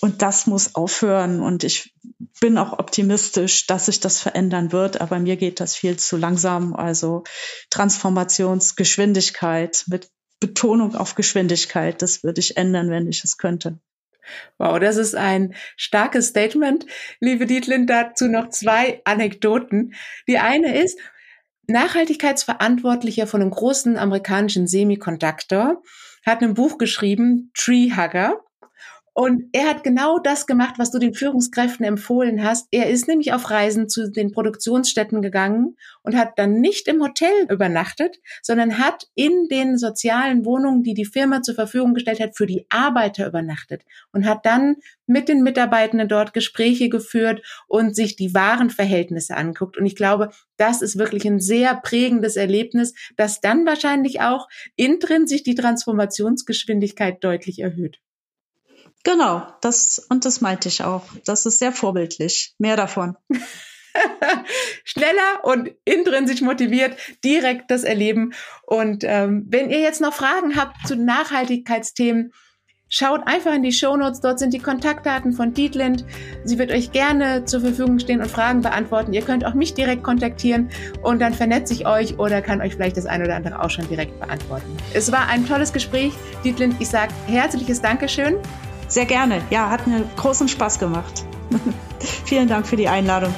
und 0.02 0.22
das 0.22 0.46
muss 0.48 0.76
aufhören. 0.76 1.40
Und 1.40 1.64
ich 1.64 1.96
bin 2.42 2.58
auch 2.58 2.78
optimistisch, 2.78 3.68
dass 3.68 3.86
sich 3.86 4.02
das 4.02 4.20
verändern 4.20 4.74
wird. 4.74 5.00
Aber 5.02 5.20
mir 5.20 5.38
geht 5.38 5.60
das 5.60 5.76
viel 5.76 5.98
zu 5.98 6.18
langsam. 6.18 6.76
Also 6.76 7.24
Transformationsgeschwindigkeit 7.70 9.84
mit 9.88 10.10
Betonung 10.40 10.96
auf 10.96 11.14
Geschwindigkeit, 11.16 12.02
das 12.02 12.24
würde 12.24 12.42
ich 12.42 12.58
ändern, 12.58 12.90
wenn 12.90 13.08
ich 13.08 13.24
es 13.24 13.38
könnte. 13.38 13.80
Wow, 14.58 14.80
das 14.80 14.98
ist 14.98 15.16
ein 15.16 15.56
starkes 15.78 16.28
Statement. 16.28 16.86
Liebe 17.22 17.46
Dietlin, 17.46 17.88
dazu 17.88 18.28
noch 18.28 18.50
zwei 18.50 19.00
Anekdoten. 19.06 19.94
Die 20.28 20.40
eine 20.40 20.84
ist, 20.84 21.00
Nachhaltigkeitsverantwortlicher 21.68 23.26
von 23.26 23.42
einem 23.42 23.52
großen 23.52 23.98
amerikanischen 23.98 24.68
Semiconductor 24.68 25.82
hat 26.26 26.42
ein 26.42 26.54
Buch 26.54 26.78
geschrieben, 26.78 27.52
Tree 27.54 27.92
Hugger. 27.92 28.42
Und 29.16 29.50
er 29.52 29.70
hat 29.70 29.84
genau 29.84 30.18
das 30.18 30.48
gemacht, 30.48 30.76
was 30.80 30.90
du 30.90 30.98
den 30.98 31.14
Führungskräften 31.14 31.86
empfohlen 31.86 32.44
hast. 32.44 32.68
Er 32.72 32.90
ist 32.90 33.08
nämlich 33.08 33.32
auf 33.32 33.52
Reisen 33.52 33.88
zu 33.88 34.10
den 34.10 34.32
Produktionsstätten 34.32 35.22
gegangen 35.22 35.78
und 36.02 36.16
hat 36.18 36.40
dann 36.40 36.62
nicht 36.62 36.88
im 36.88 37.00
Hotel 37.00 37.46
übernachtet, 37.48 38.20
sondern 38.42 38.80
hat 38.80 39.08
in 39.14 39.48
den 39.52 39.78
sozialen 39.78 40.46
Wohnungen, 40.46 40.82
die 40.82 40.96
die 40.96 41.06
Firma 41.06 41.44
zur 41.44 41.54
Verfügung 41.54 41.94
gestellt 41.94 42.20
hat, 42.20 42.36
für 42.36 42.48
die 42.48 42.66
Arbeiter 42.70 43.28
übernachtet 43.28 43.84
und 44.14 44.26
hat 44.26 44.48
dann 44.48 44.78
mit 45.06 45.30
den 45.30 45.44
Mitarbeitenden 45.44 46.08
dort 46.08 46.34
Gespräche 46.34 46.90
geführt 46.90 47.44
und 47.68 47.96
sich 47.96 48.16
die 48.16 48.34
wahren 48.34 48.72
Verhältnisse 48.72 49.38
anguckt. 49.38 49.78
Und 49.78 49.86
ich 49.86 49.96
glaube, 49.96 50.32
das 50.58 50.82
ist 50.82 50.98
wirklich 50.98 51.26
ein 51.28 51.40
sehr 51.40 51.76
prägendes 51.76 52.36
Erlebnis, 52.36 52.96
das 53.16 53.42
dann 53.42 53.68
wahrscheinlich 53.68 54.22
auch 54.22 54.48
intrinsisch 54.76 55.44
die 55.44 55.56
Transformationsgeschwindigkeit 55.56 57.24
deutlich 57.24 57.60
erhöht. 57.60 58.03
Genau, 59.04 59.46
das 59.62 60.06
und 60.10 60.26
das 60.26 60.40
meinte 60.40 60.70
ich 60.70 60.84
auch. 60.84 61.04
Das 61.26 61.46
ist 61.46 61.60
sehr 61.60 61.74
vorbildlich. 61.74 62.56
Mehr 62.58 62.78
davon. 62.78 63.18
Schneller 64.86 65.44
und 65.44 65.72
intrinsisch 65.86 66.42
motiviert, 66.42 66.98
direkt 67.24 67.70
das 67.70 67.84
erleben. 67.84 68.34
Und 68.66 69.04
ähm, 69.06 69.46
wenn 69.50 69.70
ihr 69.70 69.80
jetzt 69.80 70.02
noch 70.02 70.14
Fragen 70.14 70.56
habt 70.56 70.88
zu 70.88 70.96
Nachhaltigkeitsthemen, 70.96 72.32
schaut 72.90 73.28
einfach 73.28 73.54
in 73.54 73.64
die 73.64 73.72
Shownotes. 73.72 74.22
Dort 74.22 74.40
sind 74.40 74.54
die 74.54 74.60
Kontaktdaten 74.60 75.34
von 75.34 75.54
Dietlind. 75.54 76.06
Sie 76.44 76.58
wird 76.58 76.72
euch 76.72 76.92
gerne 76.92 77.44
zur 77.46 77.62
Verfügung 77.62 78.00
stehen 78.00 78.22
und 78.22 78.32
Fragen 78.32 78.62
beantworten. 78.62 79.14
Ihr 79.14 79.24
könnt 79.24 79.46
auch 79.46 79.54
mich 79.54 79.74
direkt 79.74 80.04
kontaktieren 80.04 80.70
und 81.02 81.20
dann 81.20 81.34
vernetze 81.34 81.74
ich 81.74 81.86
euch 81.86 82.20
oder 82.20 82.42
kann 82.42 82.62
euch 82.62 82.76
vielleicht 82.76 82.98
das 82.98 83.06
eine 83.06 83.26
oder 83.26 83.36
andere 83.36 83.62
auch 83.62 83.70
schon 83.70 83.88
direkt 83.90 84.20
beantworten. 84.20 84.78
Es 84.94 85.12
war 85.12 85.28
ein 85.28 85.46
tolles 85.46 85.74
Gespräch. 85.74 86.14
Dietlind, 86.44 86.76
ich 86.80 86.88
sage 86.88 87.14
herzliches 87.28 87.82
Dankeschön 87.82 88.38
sehr 88.94 89.06
gerne. 89.06 89.42
Ja, 89.50 89.70
hat 89.70 89.88
mir 89.88 90.04
großen 90.16 90.48
Spaß 90.48 90.80
gemacht. 90.80 91.26
Vielen 92.26 92.48
Dank 92.48 92.68
für 92.68 92.76
die 92.76 92.88
Einladung. 92.88 93.34